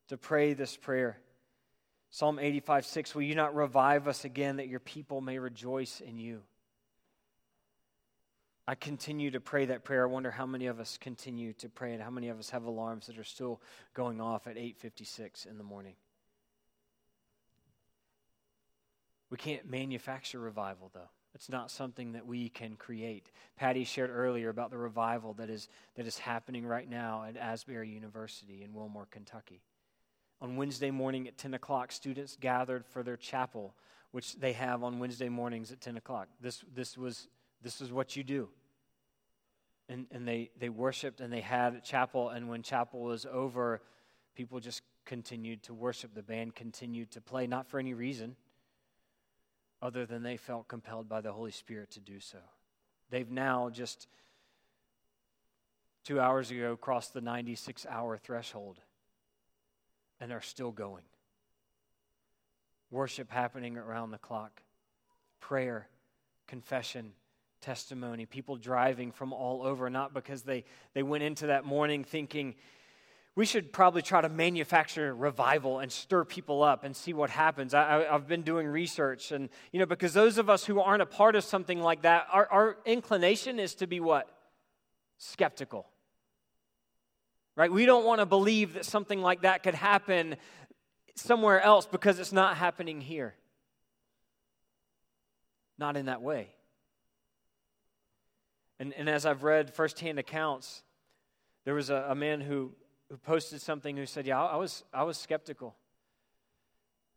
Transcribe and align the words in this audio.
To 0.09 0.17
pray 0.17 0.53
this 0.53 0.77
prayer, 0.77 1.17
Psalm 2.11 2.37
eighty 2.39 2.59
five 2.59 2.85
six: 2.85 3.15
Will 3.15 3.23
you 3.23 3.35
not 3.35 3.55
revive 3.55 4.07
us 4.07 4.25
again, 4.25 4.57
that 4.57 4.67
your 4.67 4.81
people 4.81 5.21
may 5.21 5.39
rejoice 5.39 6.01
in 6.01 6.19
you? 6.19 6.41
I 8.67 8.75
continue 8.75 9.31
to 9.31 9.39
pray 9.39 9.65
that 9.65 9.85
prayer. 9.85 10.03
I 10.03 10.11
wonder 10.11 10.29
how 10.29 10.45
many 10.45 10.67
of 10.67 10.81
us 10.81 10.97
continue 10.97 11.53
to 11.53 11.69
pray 11.69 11.93
and 11.93 12.03
how 12.03 12.09
many 12.09 12.27
of 12.27 12.37
us 12.37 12.49
have 12.49 12.65
alarms 12.65 13.07
that 13.07 13.17
are 13.17 13.23
still 13.23 13.61
going 13.93 14.19
off 14.19 14.45
at 14.45 14.57
8:56 14.57 15.45
in 15.45 15.57
the 15.57 15.63
morning. 15.63 15.95
We 19.29 19.37
can't 19.37 19.69
manufacture 19.69 20.39
revival 20.39 20.89
though. 20.93 21.09
It's 21.33 21.49
not 21.49 21.71
something 21.71 22.11
that 22.13 22.25
we 22.25 22.49
can 22.49 22.75
create. 22.75 23.31
Patty 23.55 23.85
shared 23.85 24.09
earlier 24.09 24.49
about 24.49 24.71
the 24.71 24.77
revival 24.77 25.33
that 25.35 25.49
is 25.49 25.69
that 25.95 26.05
is 26.05 26.17
happening 26.17 26.65
right 26.65 26.89
now 26.89 27.23
at 27.23 27.37
Asbury 27.37 27.89
University 27.89 28.63
in 28.63 28.73
Wilmore, 28.73 29.07
Kentucky. 29.11 29.61
On 30.41 30.57
Wednesday 30.57 30.91
morning 30.91 31.27
at 31.27 31.37
10 31.37 31.53
o'clock, 31.53 31.91
students 31.91 32.35
gathered 32.35 32.85
for 32.85 33.01
their 33.01 33.17
chapel, 33.17 33.75
which 34.11 34.35
they 34.35 34.53
have 34.53 34.83
on 34.83 34.99
Wednesday 34.99 35.29
mornings 35.29 35.71
at 35.71 35.81
10 35.81 35.97
o'clock. 35.97 36.27
This, 36.39 36.63
this 36.75 36.97
was 36.97 37.27
this 37.61 37.81
is 37.81 37.91
what 37.91 38.15
you 38.15 38.23
do. 38.23 38.49
And, 39.89 40.05
and 40.11 40.27
they, 40.27 40.51
they 40.59 40.69
worshiped 40.69 41.21
and 41.21 41.31
they 41.31 41.41
had 41.41 41.75
a 41.75 41.81
chapel, 41.81 42.29
and 42.29 42.49
when 42.49 42.61
chapel 42.61 43.01
was 43.01 43.25
over, 43.25 43.81
people 44.35 44.59
just 44.59 44.81
continued 45.05 45.63
to 45.63 45.73
worship. 45.73 46.13
The 46.13 46.23
band 46.23 46.55
continued 46.55 47.11
to 47.11 47.21
play, 47.21 47.47
not 47.47 47.67
for 47.67 47.79
any 47.79 47.93
reason 47.93 48.35
other 49.81 50.05
than 50.05 50.23
they 50.23 50.37
felt 50.37 50.67
compelled 50.67 51.07
by 51.07 51.21
the 51.21 51.31
Holy 51.31 51.51
Spirit 51.51 51.91
to 51.91 51.99
do 51.99 52.19
so. 52.19 52.39
They've 53.09 53.29
now 53.29 53.69
just 53.69 54.07
two 56.03 56.19
hours 56.19 56.51
ago 56.51 56.75
crossed 56.75 57.13
the 57.13 57.21
96 57.21 57.85
hour 57.89 58.17
threshold 58.17 58.79
and 60.19 60.31
are 60.31 60.41
still 60.41 60.71
going. 60.71 61.03
Worship 62.89 63.29
happening 63.29 63.77
around 63.77 64.11
the 64.11 64.17
clock, 64.17 64.61
prayer, 65.39 65.87
confession, 66.47 67.11
testimony, 67.61 68.25
people 68.25 68.55
driving 68.55 69.11
from 69.11 69.33
all 69.33 69.63
over, 69.63 69.89
not 69.89 70.13
because 70.13 70.43
they, 70.43 70.63
they 70.93 71.03
went 71.03 71.23
into 71.23 71.47
that 71.47 71.65
morning 71.65 72.03
thinking, 72.03 72.55
we 73.37 73.45
should 73.45 73.71
probably 73.71 74.01
try 74.01 74.19
to 74.19 74.29
manufacture 74.29 75.13
revival 75.13 75.77
and 75.77 75.91
stir 75.91 76.23
people 76.25 76.63
up 76.63 76.83
and 76.83 76.95
see 76.95 77.13
what 77.13 77.29
happens. 77.29 77.75
I, 77.75 78.05
have 78.11 78.27
been 78.27 78.41
doing 78.41 78.65
research, 78.65 79.31
and 79.31 79.49
you 79.71 79.79
know, 79.79 79.85
because 79.85 80.13
those 80.13 80.39
of 80.39 80.49
us 80.49 80.65
who 80.65 80.79
aren't 80.79 81.03
a 81.03 81.05
part 81.05 81.35
of 81.35 81.43
something 81.43 81.79
like 81.79 82.01
that, 82.01 82.25
our, 82.31 82.47
our 82.47 82.77
inclination 82.83 83.59
is 83.59 83.75
to 83.75 83.85
be 83.85 83.99
what? 83.99 84.27
Skeptical. 85.19 85.87
Right? 87.55 87.71
We 87.71 87.85
don't 87.85 88.05
want 88.05 88.21
to 88.21 88.25
believe 88.25 88.73
that 88.73 88.85
something 88.85 89.21
like 89.21 89.41
that 89.41 89.61
could 89.61 89.75
happen 89.75 90.37
somewhere 91.13 91.61
else 91.61 91.85
because 91.85 92.17
it's 92.17 92.33
not 92.33 92.57
happening 92.57 93.01
here. 93.01 93.35
Not 95.77 95.95
in 95.95 96.07
that 96.07 96.23
way. 96.23 96.49
And, 98.79 98.93
and 98.93 99.09
as 99.09 99.25
I've 99.25 99.43
read 99.43 99.73
firsthand 99.73 100.19
accounts, 100.19 100.83
there 101.65 101.73
was 101.73 101.89
a, 101.89 102.07
a 102.09 102.15
man 102.15 102.41
who 102.41 102.71
who 103.09 103.17
posted 103.17 103.61
something 103.61 103.95
who 103.95 104.05
said, 104.05 104.25
Yeah, 104.25 104.43
I 104.43 104.57
was, 104.57 104.83
I 104.93 105.03
was 105.03 105.17
skeptical. 105.17 105.75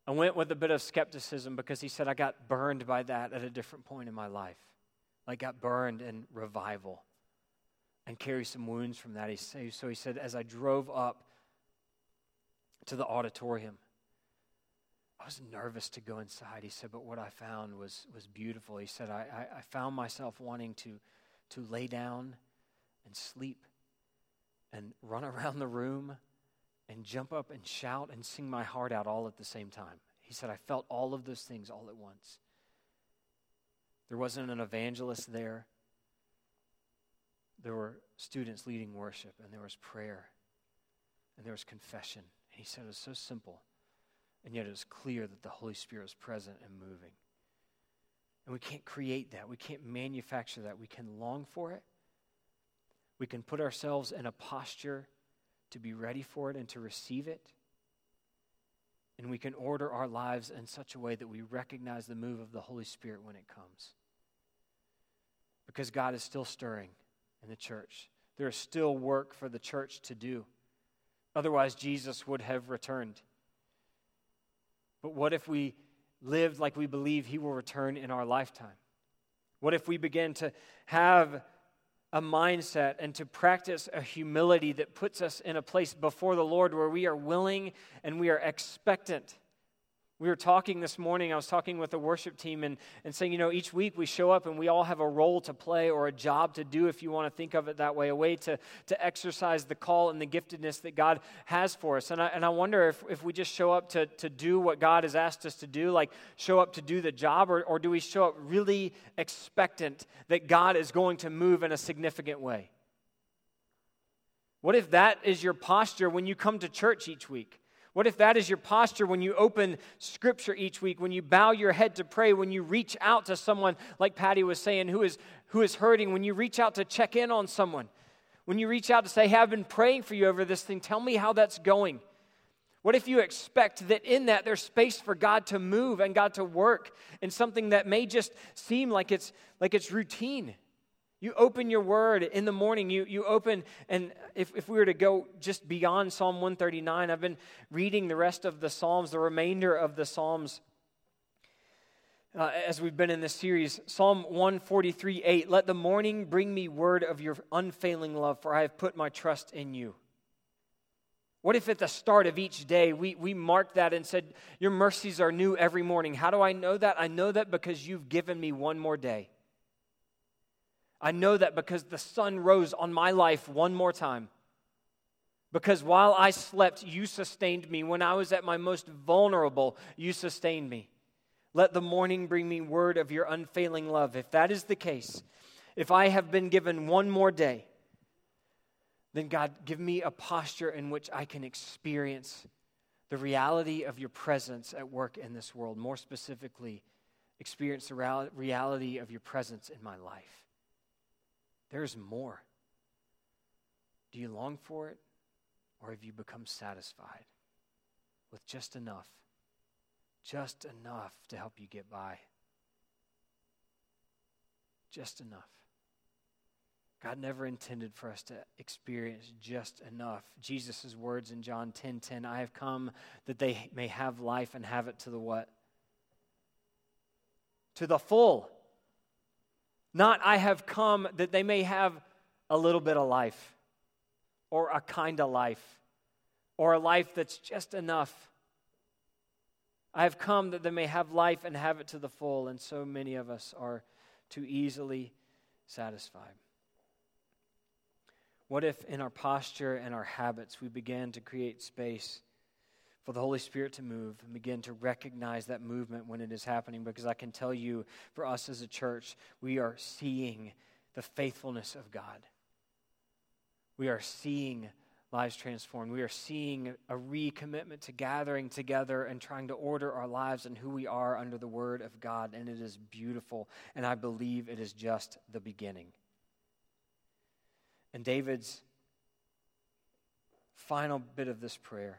I 0.06 0.12
went 0.12 0.34
with 0.34 0.50
a 0.50 0.54
bit 0.54 0.70
of 0.70 0.82
skepticism 0.82 1.56
because 1.56 1.80
he 1.80 1.88
said, 1.88 2.08
I 2.08 2.14
got 2.14 2.48
burned 2.48 2.86
by 2.86 3.02
that 3.04 3.32
at 3.32 3.42
a 3.42 3.50
different 3.50 3.84
point 3.84 4.08
in 4.08 4.14
my 4.14 4.26
life. 4.26 4.56
I 5.26 5.36
got 5.36 5.60
burned 5.60 6.02
in 6.02 6.24
revival 6.32 7.02
and 8.06 8.18
carry 8.18 8.44
some 8.44 8.66
wounds 8.66 8.98
from 8.98 9.14
that. 9.14 9.30
He 9.30 9.36
so 9.36 9.88
he 9.88 9.94
said, 9.94 10.16
as 10.16 10.34
I 10.34 10.42
drove 10.42 10.90
up 10.90 11.24
to 12.86 12.96
the 12.96 13.04
auditorium, 13.04 13.76
I 15.20 15.26
was 15.26 15.40
nervous 15.52 15.90
to 15.90 16.00
go 16.00 16.18
inside. 16.18 16.62
He 16.62 16.70
said, 16.70 16.90
but 16.90 17.04
what 17.04 17.18
I 17.18 17.28
found 17.28 17.76
was, 17.76 18.06
was 18.14 18.26
beautiful. 18.26 18.78
He 18.78 18.86
said, 18.86 19.10
I, 19.10 19.26
I, 19.32 19.58
I 19.58 19.60
found 19.60 19.94
myself 19.94 20.40
wanting 20.40 20.74
to, 20.74 20.98
to 21.50 21.66
lay 21.68 21.86
down 21.86 22.36
and 23.06 23.16
sleep 23.16 23.64
and 24.72 24.92
run 25.02 25.24
around 25.24 25.58
the 25.58 25.66
room 25.66 26.16
and 26.88 27.04
jump 27.04 27.32
up 27.32 27.50
and 27.50 27.66
shout 27.66 28.10
and 28.12 28.24
sing 28.24 28.50
my 28.50 28.64
heart 28.64 28.92
out 28.92 29.06
all 29.06 29.26
at 29.26 29.36
the 29.36 29.44
same 29.44 29.68
time. 29.68 30.00
He 30.20 30.34
said, 30.34 30.50
I 30.50 30.56
felt 30.66 30.86
all 30.88 31.14
of 31.14 31.24
those 31.24 31.42
things 31.42 31.70
all 31.70 31.86
at 31.88 31.96
once. 31.96 32.38
There 34.08 34.18
wasn't 34.18 34.50
an 34.50 34.60
evangelist 34.60 35.32
there. 35.32 35.66
There 37.62 37.74
were 37.74 38.00
students 38.16 38.66
leading 38.66 38.94
worship, 38.94 39.34
and 39.42 39.52
there 39.52 39.60
was 39.60 39.76
prayer, 39.76 40.26
and 41.36 41.46
there 41.46 41.52
was 41.52 41.62
confession. 41.62 42.22
And 42.52 42.60
he 42.60 42.64
said 42.64 42.84
it 42.84 42.88
was 42.88 42.96
so 42.96 43.12
simple, 43.12 43.62
and 44.44 44.54
yet 44.54 44.66
it 44.66 44.70
was 44.70 44.84
clear 44.84 45.26
that 45.26 45.42
the 45.42 45.48
Holy 45.48 45.74
Spirit 45.74 46.02
was 46.02 46.14
present 46.14 46.56
and 46.64 46.78
moving. 46.80 47.10
And 48.46 48.52
we 48.52 48.58
can't 48.58 48.84
create 48.84 49.32
that, 49.32 49.48
we 49.48 49.56
can't 49.56 49.84
manufacture 49.84 50.62
that. 50.62 50.78
We 50.78 50.86
can 50.86 51.20
long 51.20 51.46
for 51.52 51.72
it, 51.72 51.82
we 53.18 53.26
can 53.26 53.42
put 53.42 53.60
ourselves 53.60 54.12
in 54.12 54.26
a 54.26 54.32
posture 54.32 55.06
to 55.70 55.78
be 55.78 55.92
ready 55.92 56.22
for 56.22 56.50
it 56.50 56.56
and 56.56 56.68
to 56.70 56.80
receive 56.80 57.28
it. 57.28 57.46
And 59.18 59.30
we 59.30 59.38
can 59.38 59.52
order 59.54 59.90
our 59.90 60.08
lives 60.08 60.50
in 60.50 60.66
such 60.66 60.94
a 60.94 60.98
way 60.98 61.14
that 61.14 61.28
we 61.28 61.42
recognize 61.42 62.06
the 62.06 62.14
move 62.14 62.40
of 62.40 62.52
the 62.52 62.60
Holy 62.62 62.84
Spirit 62.84 63.22
when 63.22 63.36
it 63.36 63.44
comes. 63.54 63.90
Because 65.66 65.90
God 65.90 66.14
is 66.14 66.22
still 66.22 66.46
stirring 66.46 66.88
in 67.42 67.50
the 67.50 67.56
church. 67.56 68.08
There 68.38 68.48
is 68.48 68.56
still 68.56 68.96
work 68.96 69.34
for 69.34 69.48
the 69.48 69.58
church 69.58 70.00
to 70.02 70.14
do. 70.14 70.46
Otherwise, 71.36 71.74
Jesus 71.74 72.26
would 72.26 72.40
have 72.40 72.70
returned. 72.70 73.20
But 75.02 75.14
what 75.14 75.32
if 75.32 75.46
we 75.46 75.74
lived 76.22 76.58
like 76.58 76.76
we 76.76 76.86
believe 76.86 77.26
he 77.26 77.38
will 77.38 77.52
return 77.52 77.96
in 77.96 78.10
our 78.10 78.24
lifetime? 78.24 78.76
What 79.60 79.74
if 79.74 79.88
we 79.88 79.96
begin 79.96 80.34
to 80.34 80.52
have 80.86 81.42
a 82.12 82.20
mindset 82.20 82.96
and 82.98 83.14
to 83.14 83.26
practice 83.26 83.88
a 83.92 84.00
humility 84.00 84.72
that 84.72 84.94
puts 84.94 85.22
us 85.22 85.40
in 85.40 85.56
a 85.56 85.62
place 85.62 85.94
before 85.94 86.34
the 86.34 86.44
Lord 86.44 86.74
where 86.74 86.88
we 86.88 87.06
are 87.06 87.16
willing 87.16 87.72
and 88.02 88.18
we 88.18 88.30
are 88.30 88.38
expectant 88.38 89.38
we 90.20 90.28
were 90.28 90.36
talking 90.36 90.80
this 90.80 90.98
morning, 90.98 91.32
I 91.32 91.36
was 91.36 91.46
talking 91.46 91.78
with 91.78 91.90
the 91.90 91.98
worship 91.98 92.36
team 92.36 92.62
and, 92.62 92.76
and 93.04 93.14
saying, 93.14 93.32
you 93.32 93.38
know, 93.38 93.50
each 93.50 93.72
week 93.72 93.96
we 93.96 94.04
show 94.04 94.30
up 94.30 94.44
and 94.44 94.58
we 94.58 94.68
all 94.68 94.84
have 94.84 95.00
a 95.00 95.08
role 95.08 95.40
to 95.40 95.54
play 95.54 95.88
or 95.88 96.08
a 96.08 96.12
job 96.12 96.52
to 96.54 96.64
do, 96.64 96.88
if 96.88 97.02
you 97.02 97.10
want 97.10 97.32
to 97.32 97.34
think 97.34 97.54
of 97.54 97.68
it 97.68 97.78
that 97.78 97.96
way, 97.96 98.08
a 98.08 98.14
way 98.14 98.36
to, 98.36 98.58
to 98.88 99.04
exercise 99.04 99.64
the 99.64 99.74
call 99.74 100.10
and 100.10 100.20
the 100.20 100.26
giftedness 100.26 100.82
that 100.82 100.94
God 100.94 101.20
has 101.46 101.74
for 101.74 101.96
us. 101.96 102.10
And 102.10 102.20
I, 102.20 102.26
and 102.26 102.44
I 102.44 102.50
wonder 102.50 102.86
if, 102.90 103.02
if 103.08 103.24
we 103.24 103.32
just 103.32 103.50
show 103.50 103.72
up 103.72 103.88
to, 103.90 104.04
to 104.04 104.28
do 104.28 104.60
what 104.60 104.78
God 104.78 105.04
has 105.04 105.16
asked 105.16 105.46
us 105.46 105.54
to 105.56 105.66
do, 105.66 105.90
like 105.90 106.10
show 106.36 106.60
up 106.60 106.74
to 106.74 106.82
do 106.82 107.00
the 107.00 107.12
job, 107.12 107.50
or, 107.50 107.62
or 107.62 107.78
do 107.78 107.88
we 107.88 107.98
show 107.98 108.26
up 108.26 108.36
really 108.44 108.92
expectant 109.16 110.06
that 110.28 110.46
God 110.46 110.76
is 110.76 110.92
going 110.92 111.16
to 111.18 111.30
move 111.30 111.62
in 111.62 111.72
a 111.72 111.78
significant 111.78 112.40
way? 112.40 112.68
What 114.60 114.76
if 114.76 114.90
that 114.90 115.16
is 115.24 115.42
your 115.42 115.54
posture 115.54 116.10
when 116.10 116.26
you 116.26 116.34
come 116.34 116.58
to 116.58 116.68
church 116.68 117.08
each 117.08 117.30
week? 117.30 117.58
What 117.92 118.06
if 118.06 118.18
that 118.18 118.36
is 118.36 118.48
your 118.48 118.56
posture 118.56 119.06
when 119.06 119.20
you 119.20 119.34
open 119.34 119.76
scripture 119.98 120.54
each 120.54 120.80
week, 120.80 121.00
when 121.00 121.10
you 121.10 121.22
bow 121.22 121.50
your 121.50 121.72
head 121.72 121.96
to 121.96 122.04
pray, 122.04 122.32
when 122.32 122.52
you 122.52 122.62
reach 122.62 122.96
out 123.00 123.26
to 123.26 123.36
someone, 123.36 123.76
like 123.98 124.14
Patty 124.14 124.44
was 124.44 124.60
saying, 124.60 124.88
who 124.88 125.02
is, 125.02 125.18
who 125.46 125.62
is 125.62 125.74
hurting, 125.74 126.12
when 126.12 126.22
you 126.22 126.34
reach 126.34 126.60
out 126.60 126.76
to 126.76 126.84
check 126.84 127.16
in 127.16 127.32
on 127.32 127.48
someone, 127.48 127.88
when 128.44 128.58
you 128.58 128.68
reach 128.68 128.90
out 128.90 129.04
to 129.04 129.10
say, 129.10 129.26
Hey, 129.26 129.36
I've 129.36 129.50
been 129.50 129.64
praying 129.64 130.02
for 130.02 130.14
you 130.14 130.26
over 130.26 130.44
this 130.44 130.62
thing, 130.62 130.80
tell 130.80 131.00
me 131.00 131.16
how 131.16 131.32
that's 131.32 131.58
going. 131.58 132.00
What 132.82 132.94
if 132.94 133.08
you 133.08 133.18
expect 133.18 133.88
that 133.88 134.04
in 134.04 134.26
that 134.26 134.44
there's 134.44 134.62
space 134.62 135.00
for 135.00 135.14
God 135.14 135.46
to 135.46 135.58
move 135.58 136.00
and 136.00 136.14
God 136.14 136.34
to 136.34 136.44
work 136.44 136.92
in 137.20 137.30
something 137.30 137.70
that 137.70 137.86
may 137.86 138.06
just 138.06 138.32
seem 138.54 138.90
like 138.90 139.12
it's 139.12 139.32
like 139.60 139.74
it's 139.74 139.92
routine? 139.92 140.54
You 141.20 141.34
open 141.36 141.68
your 141.68 141.82
word 141.82 142.22
in 142.22 142.46
the 142.46 142.52
morning. 142.52 142.88
You, 142.88 143.04
you 143.04 143.24
open, 143.26 143.64
and 143.90 144.10
if, 144.34 144.56
if 144.56 144.70
we 144.70 144.78
were 144.78 144.86
to 144.86 144.94
go 144.94 145.26
just 145.38 145.68
beyond 145.68 146.14
Psalm 146.14 146.36
139, 146.36 147.10
I've 147.10 147.20
been 147.20 147.36
reading 147.70 148.08
the 148.08 148.16
rest 148.16 148.46
of 148.46 148.60
the 148.60 148.70
Psalms, 148.70 149.10
the 149.10 149.18
remainder 149.18 149.74
of 149.74 149.96
the 149.96 150.06
Psalms, 150.06 150.62
uh, 152.34 152.50
as 152.66 152.80
we've 152.80 152.96
been 152.96 153.10
in 153.10 153.20
this 153.20 153.34
series. 153.34 153.80
Psalm 153.84 154.22
143 154.30 155.22
8 155.22 155.50
Let 155.50 155.66
the 155.66 155.74
morning 155.74 156.24
bring 156.24 156.54
me 156.54 156.68
word 156.68 157.04
of 157.04 157.20
your 157.20 157.36
unfailing 157.52 158.16
love, 158.16 158.40
for 158.40 158.54
I 158.54 158.62
have 158.62 158.78
put 158.78 158.96
my 158.96 159.10
trust 159.10 159.52
in 159.52 159.74
you. 159.74 159.94
What 161.42 161.54
if 161.56 161.68
at 161.68 161.78
the 161.78 161.88
start 161.88 162.26
of 162.26 162.38
each 162.38 162.66
day 162.66 162.94
we, 162.94 163.14
we 163.14 163.34
marked 163.34 163.74
that 163.74 163.92
and 163.92 164.06
said, 164.06 164.32
Your 164.58 164.70
mercies 164.70 165.20
are 165.20 165.32
new 165.32 165.54
every 165.54 165.82
morning? 165.82 166.14
How 166.14 166.30
do 166.30 166.40
I 166.40 166.52
know 166.52 166.78
that? 166.78 166.96
I 166.98 167.08
know 167.08 167.30
that 167.30 167.50
because 167.50 167.86
you've 167.86 168.08
given 168.08 168.40
me 168.40 168.52
one 168.52 168.78
more 168.78 168.96
day. 168.96 169.28
I 171.00 171.12
know 171.12 171.36
that 171.36 171.54
because 171.54 171.84
the 171.84 171.98
sun 171.98 172.38
rose 172.38 172.74
on 172.74 172.92
my 172.92 173.10
life 173.10 173.48
one 173.48 173.74
more 173.74 173.92
time. 173.92 174.28
Because 175.52 175.82
while 175.82 176.14
I 176.16 176.30
slept, 176.30 176.84
you 176.84 177.06
sustained 177.06 177.68
me. 177.70 177.82
When 177.82 178.02
I 178.02 178.14
was 178.14 178.32
at 178.32 178.44
my 178.44 178.56
most 178.56 178.86
vulnerable, 178.86 179.76
you 179.96 180.12
sustained 180.12 180.70
me. 180.70 180.88
Let 181.54 181.72
the 181.72 181.80
morning 181.80 182.28
bring 182.28 182.48
me 182.48 182.60
word 182.60 182.96
of 182.96 183.10
your 183.10 183.24
unfailing 183.24 183.88
love. 183.88 184.14
If 184.14 184.30
that 184.30 184.52
is 184.52 184.64
the 184.64 184.76
case, 184.76 185.22
if 185.74 185.90
I 185.90 186.08
have 186.08 186.30
been 186.30 186.50
given 186.50 186.86
one 186.86 187.10
more 187.10 187.32
day, 187.32 187.64
then 189.12 189.26
God, 189.26 189.52
give 189.64 189.80
me 189.80 190.02
a 190.02 190.10
posture 190.12 190.70
in 190.70 190.90
which 190.90 191.10
I 191.12 191.24
can 191.24 191.42
experience 191.42 192.46
the 193.08 193.16
reality 193.16 193.82
of 193.82 193.98
your 193.98 194.08
presence 194.08 194.72
at 194.76 194.92
work 194.92 195.18
in 195.18 195.32
this 195.32 195.52
world. 195.52 195.76
More 195.76 195.96
specifically, 195.96 196.82
experience 197.40 197.88
the 197.88 198.28
reality 198.36 198.98
of 198.98 199.10
your 199.10 199.18
presence 199.18 199.68
in 199.68 199.82
my 199.82 199.96
life. 199.96 200.39
There's 201.70 201.96
more. 201.96 202.42
Do 204.12 204.18
you 204.18 204.28
long 204.28 204.58
for 204.62 204.88
it, 204.88 204.98
or 205.80 205.90
have 205.90 206.02
you 206.02 206.12
become 206.12 206.46
satisfied 206.46 207.26
with 208.32 208.44
just 208.46 208.76
enough? 208.76 209.08
Just 210.24 210.64
enough 210.64 211.12
to 211.28 211.36
help 211.36 211.54
you 211.58 211.66
get 211.66 211.88
by. 211.88 212.18
Just 214.90 215.20
enough. 215.20 215.48
God 217.02 217.18
never 217.18 217.46
intended 217.46 217.94
for 217.94 218.10
us 218.10 218.22
to 218.24 218.34
experience 218.58 219.32
just 219.40 219.80
enough. 219.90 220.22
Jesus' 220.40 220.94
words 220.94 221.30
in 221.30 221.40
John 221.40 221.72
10 221.72 222.00
10, 222.00 222.26
I 222.26 222.40
have 222.40 222.52
come 222.52 222.90
that 223.26 223.38
they 223.38 223.70
may 223.74 223.86
have 223.86 224.20
life 224.20 224.54
and 224.54 224.66
have 224.66 224.86
it 224.86 224.98
to 225.00 225.10
the 225.10 225.18
what? 225.18 225.48
To 227.76 227.86
the 227.86 227.98
full. 227.98 228.50
Not, 229.92 230.20
I 230.24 230.36
have 230.36 230.66
come 230.66 231.08
that 231.16 231.32
they 231.32 231.42
may 231.42 231.62
have 231.62 231.92
a 232.48 232.56
little 232.56 232.80
bit 232.80 232.96
of 232.96 233.08
life, 233.08 233.56
or 234.50 234.70
a 234.70 234.80
kind 234.80 235.20
of 235.20 235.30
life, 235.30 235.78
or 236.56 236.74
a 236.74 236.78
life 236.78 237.14
that's 237.14 237.38
just 237.38 237.74
enough. 237.74 238.30
I 239.92 240.04
have 240.04 240.18
come 240.18 240.50
that 240.50 240.62
they 240.62 240.70
may 240.70 240.86
have 240.86 241.12
life 241.12 241.44
and 241.44 241.56
have 241.56 241.80
it 241.80 241.88
to 241.88 241.98
the 241.98 242.08
full, 242.08 242.48
and 242.48 242.60
so 242.60 242.84
many 242.84 243.16
of 243.16 243.30
us 243.30 243.54
are 243.58 243.82
too 244.28 244.44
easily 244.46 245.12
satisfied. 245.66 246.34
What 248.48 248.64
if 248.64 248.84
in 248.84 249.00
our 249.00 249.10
posture 249.10 249.76
and 249.76 249.94
our 249.94 250.04
habits 250.04 250.60
we 250.60 250.68
began 250.68 251.12
to 251.12 251.20
create 251.20 251.62
space 251.62 252.20
for 253.10 253.14
the 253.14 253.20
Holy 253.20 253.40
Spirit 253.40 253.72
to 253.72 253.82
move 253.82 254.14
and 254.22 254.32
begin 254.32 254.62
to 254.62 254.72
recognize 254.72 255.46
that 255.46 255.60
movement 255.60 256.06
when 256.06 256.20
it 256.20 256.30
is 256.30 256.44
happening. 256.44 256.84
Because 256.84 257.06
I 257.06 257.12
can 257.12 257.32
tell 257.32 257.52
you, 257.52 257.84
for 258.12 258.24
us 258.24 258.48
as 258.48 258.62
a 258.62 258.68
church, 258.68 259.16
we 259.40 259.58
are 259.58 259.74
seeing 259.78 260.52
the 260.94 261.02
faithfulness 261.02 261.74
of 261.74 261.90
God. 261.90 262.20
We 263.78 263.88
are 263.88 263.98
seeing 263.98 264.68
lives 265.10 265.34
transformed. 265.34 265.90
We 265.90 266.02
are 266.02 266.08
seeing 266.08 266.76
a 266.88 266.94
recommitment 266.94 267.80
to 267.86 267.92
gathering 267.92 268.48
together 268.48 269.02
and 269.02 269.20
trying 269.20 269.48
to 269.48 269.54
order 269.54 269.92
our 269.92 270.06
lives 270.06 270.46
and 270.46 270.56
who 270.56 270.70
we 270.70 270.86
are 270.86 271.16
under 271.16 271.36
the 271.36 271.48
Word 271.48 271.82
of 271.82 271.98
God, 271.98 272.32
and 272.32 272.48
it 272.48 272.60
is 272.60 272.76
beautiful, 272.76 273.48
and 273.74 273.84
I 273.84 273.96
believe 273.96 274.48
it 274.48 274.60
is 274.60 274.72
just 274.72 275.18
the 275.32 275.40
beginning. 275.40 275.88
And 277.92 278.04
David's 278.04 278.62
final 280.54 281.00
bit 281.16 281.26
of 281.26 281.40
this 281.40 281.56
prayer 281.56 281.98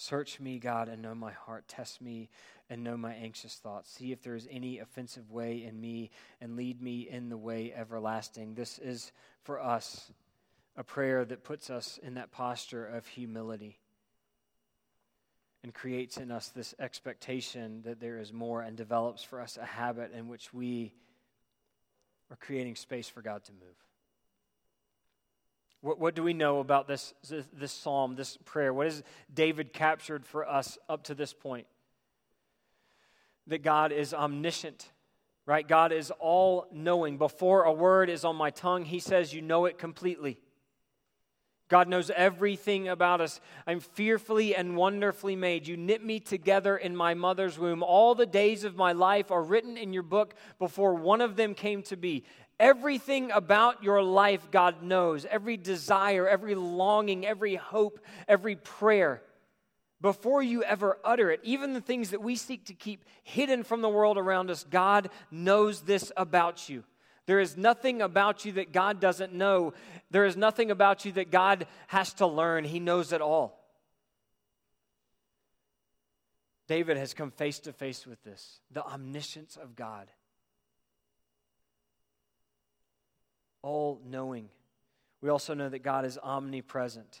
Search 0.00 0.40
me, 0.40 0.58
God, 0.58 0.88
and 0.88 1.02
know 1.02 1.14
my 1.14 1.32
heart. 1.32 1.68
Test 1.68 2.00
me 2.00 2.30
and 2.70 2.82
know 2.82 2.96
my 2.96 3.12
anxious 3.12 3.56
thoughts. 3.56 3.90
See 3.90 4.12
if 4.12 4.22
there 4.22 4.34
is 4.34 4.48
any 4.50 4.78
offensive 4.78 5.30
way 5.30 5.62
in 5.62 5.78
me, 5.78 6.10
and 6.40 6.56
lead 6.56 6.80
me 6.80 7.06
in 7.06 7.28
the 7.28 7.36
way 7.36 7.70
everlasting. 7.76 8.54
This 8.54 8.78
is 8.78 9.12
for 9.42 9.60
us 9.60 10.10
a 10.74 10.82
prayer 10.82 11.26
that 11.26 11.44
puts 11.44 11.68
us 11.68 12.00
in 12.02 12.14
that 12.14 12.32
posture 12.32 12.86
of 12.86 13.06
humility 13.08 13.78
and 15.62 15.74
creates 15.74 16.16
in 16.16 16.30
us 16.30 16.48
this 16.48 16.74
expectation 16.78 17.82
that 17.82 18.00
there 18.00 18.18
is 18.18 18.32
more 18.32 18.62
and 18.62 18.78
develops 18.78 19.22
for 19.22 19.38
us 19.38 19.58
a 19.58 19.66
habit 19.66 20.12
in 20.14 20.28
which 20.28 20.54
we 20.54 20.94
are 22.30 22.36
creating 22.36 22.74
space 22.74 23.10
for 23.10 23.20
God 23.20 23.44
to 23.44 23.52
move. 23.52 23.89
What, 25.82 25.98
what 25.98 26.14
do 26.14 26.22
we 26.22 26.34
know 26.34 26.60
about 26.60 26.86
this, 26.86 27.14
this, 27.28 27.46
this 27.52 27.72
psalm, 27.72 28.14
this 28.14 28.36
prayer? 28.44 28.72
What 28.72 28.86
has 28.86 29.02
David 29.32 29.72
captured 29.72 30.26
for 30.26 30.48
us 30.48 30.78
up 30.88 31.04
to 31.04 31.14
this 31.14 31.32
point? 31.32 31.66
That 33.46 33.62
God 33.62 33.90
is 33.90 34.12
omniscient, 34.12 34.90
right? 35.46 35.66
God 35.66 35.92
is 35.92 36.12
all 36.18 36.66
knowing. 36.72 37.16
Before 37.16 37.64
a 37.64 37.72
word 37.72 38.10
is 38.10 38.24
on 38.24 38.36
my 38.36 38.50
tongue, 38.50 38.84
he 38.84 39.00
says, 39.00 39.32
You 39.32 39.42
know 39.42 39.64
it 39.64 39.78
completely. 39.78 40.40
God 41.70 41.86
knows 41.86 42.10
everything 42.10 42.88
about 42.88 43.20
us. 43.20 43.40
I'm 43.64 43.78
fearfully 43.78 44.56
and 44.56 44.76
wonderfully 44.76 45.36
made. 45.36 45.68
You 45.68 45.76
knit 45.76 46.04
me 46.04 46.18
together 46.18 46.76
in 46.76 46.96
my 46.96 47.14
mother's 47.14 47.60
womb. 47.60 47.84
All 47.84 48.16
the 48.16 48.26
days 48.26 48.64
of 48.64 48.74
my 48.74 48.90
life 48.90 49.30
are 49.30 49.42
written 49.42 49.76
in 49.76 49.92
your 49.92 50.02
book 50.02 50.34
before 50.58 50.94
one 50.94 51.20
of 51.20 51.36
them 51.36 51.54
came 51.54 51.82
to 51.84 51.96
be. 51.96 52.24
Everything 52.60 53.30
about 53.30 53.82
your 53.82 54.02
life, 54.02 54.50
God 54.50 54.82
knows. 54.82 55.24
Every 55.24 55.56
desire, 55.56 56.28
every 56.28 56.54
longing, 56.54 57.26
every 57.26 57.56
hope, 57.56 57.98
every 58.28 58.54
prayer. 58.54 59.22
Before 60.02 60.42
you 60.42 60.62
ever 60.62 60.98
utter 61.02 61.30
it, 61.30 61.40
even 61.42 61.72
the 61.72 61.80
things 61.80 62.10
that 62.10 62.22
we 62.22 62.36
seek 62.36 62.66
to 62.66 62.74
keep 62.74 63.04
hidden 63.22 63.64
from 63.64 63.80
the 63.80 63.88
world 63.88 64.18
around 64.18 64.50
us, 64.50 64.64
God 64.70 65.08
knows 65.30 65.80
this 65.80 66.12
about 66.18 66.68
you. 66.68 66.84
There 67.24 67.40
is 67.40 67.56
nothing 67.56 68.02
about 68.02 68.44
you 68.44 68.52
that 68.52 68.72
God 68.72 69.00
doesn't 69.00 69.32
know. 69.32 69.72
There 70.10 70.26
is 70.26 70.36
nothing 70.36 70.70
about 70.70 71.06
you 71.06 71.12
that 71.12 71.30
God 71.30 71.66
has 71.86 72.12
to 72.14 72.26
learn. 72.26 72.64
He 72.64 72.78
knows 72.78 73.12
it 73.12 73.22
all. 73.22 73.58
David 76.68 76.98
has 76.98 77.14
come 77.14 77.30
face 77.30 77.58
to 77.60 77.72
face 77.72 78.06
with 78.06 78.22
this 78.22 78.60
the 78.70 78.84
omniscience 78.84 79.56
of 79.56 79.74
God. 79.74 80.08
All 83.62 84.00
knowing. 84.04 84.48
We 85.20 85.28
also 85.28 85.54
know 85.54 85.68
that 85.68 85.80
God 85.80 86.04
is 86.04 86.18
omnipresent. 86.18 87.20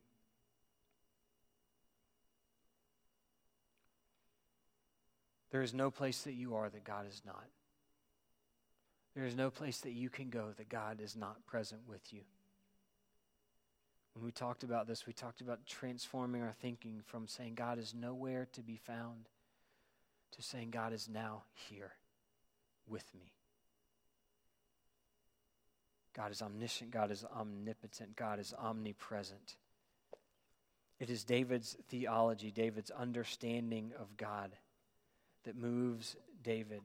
There 5.51 5.61
is 5.61 5.73
no 5.73 5.91
place 5.91 6.21
that 6.23 6.33
you 6.33 6.55
are 6.55 6.69
that 6.69 6.83
God 6.83 7.05
is 7.07 7.21
not. 7.25 7.47
There 9.15 9.25
is 9.25 9.35
no 9.35 9.49
place 9.49 9.79
that 9.81 9.91
you 9.91 10.09
can 10.09 10.29
go 10.29 10.53
that 10.55 10.69
God 10.69 11.01
is 11.01 11.15
not 11.15 11.45
present 11.45 11.81
with 11.87 12.13
you. 12.13 12.21
When 14.13 14.25
we 14.25 14.31
talked 14.31 14.63
about 14.63 14.87
this, 14.87 15.05
we 15.05 15.13
talked 15.13 15.41
about 15.41 15.65
transforming 15.65 16.41
our 16.41 16.53
thinking 16.53 17.01
from 17.05 17.27
saying 17.27 17.55
God 17.55 17.79
is 17.79 17.93
nowhere 17.93 18.47
to 18.53 18.61
be 18.61 18.77
found 18.77 19.29
to 20.31 20.41
saying 20.41 20.71
God 20.71 20.93
is 20.93 21.09
now 21.09 21.43
here 21.53 21.91
with 22.87 23.05
me. 23.13 23.31
God 26.13 26.31
is 26.31 26.41
omniscient, 26.41 26.91
God 26.91 27.11
is 27.11 27.25
omnipotent, 27.37 28.15
God 28.15 28.39
is 28.39 28.53
omnipresent. 28.57 29.55
It 30.99 31.09
is 31.09 31.23
David's 31.23 31.77
theology, 31.89 32.51
David's 32.51 32.91
understanding 32.91 33.91
of 33.99 34.17
God 34.17 34.51
that 35.43 35.55
moves 35.55 36.15
David 36.43 36.81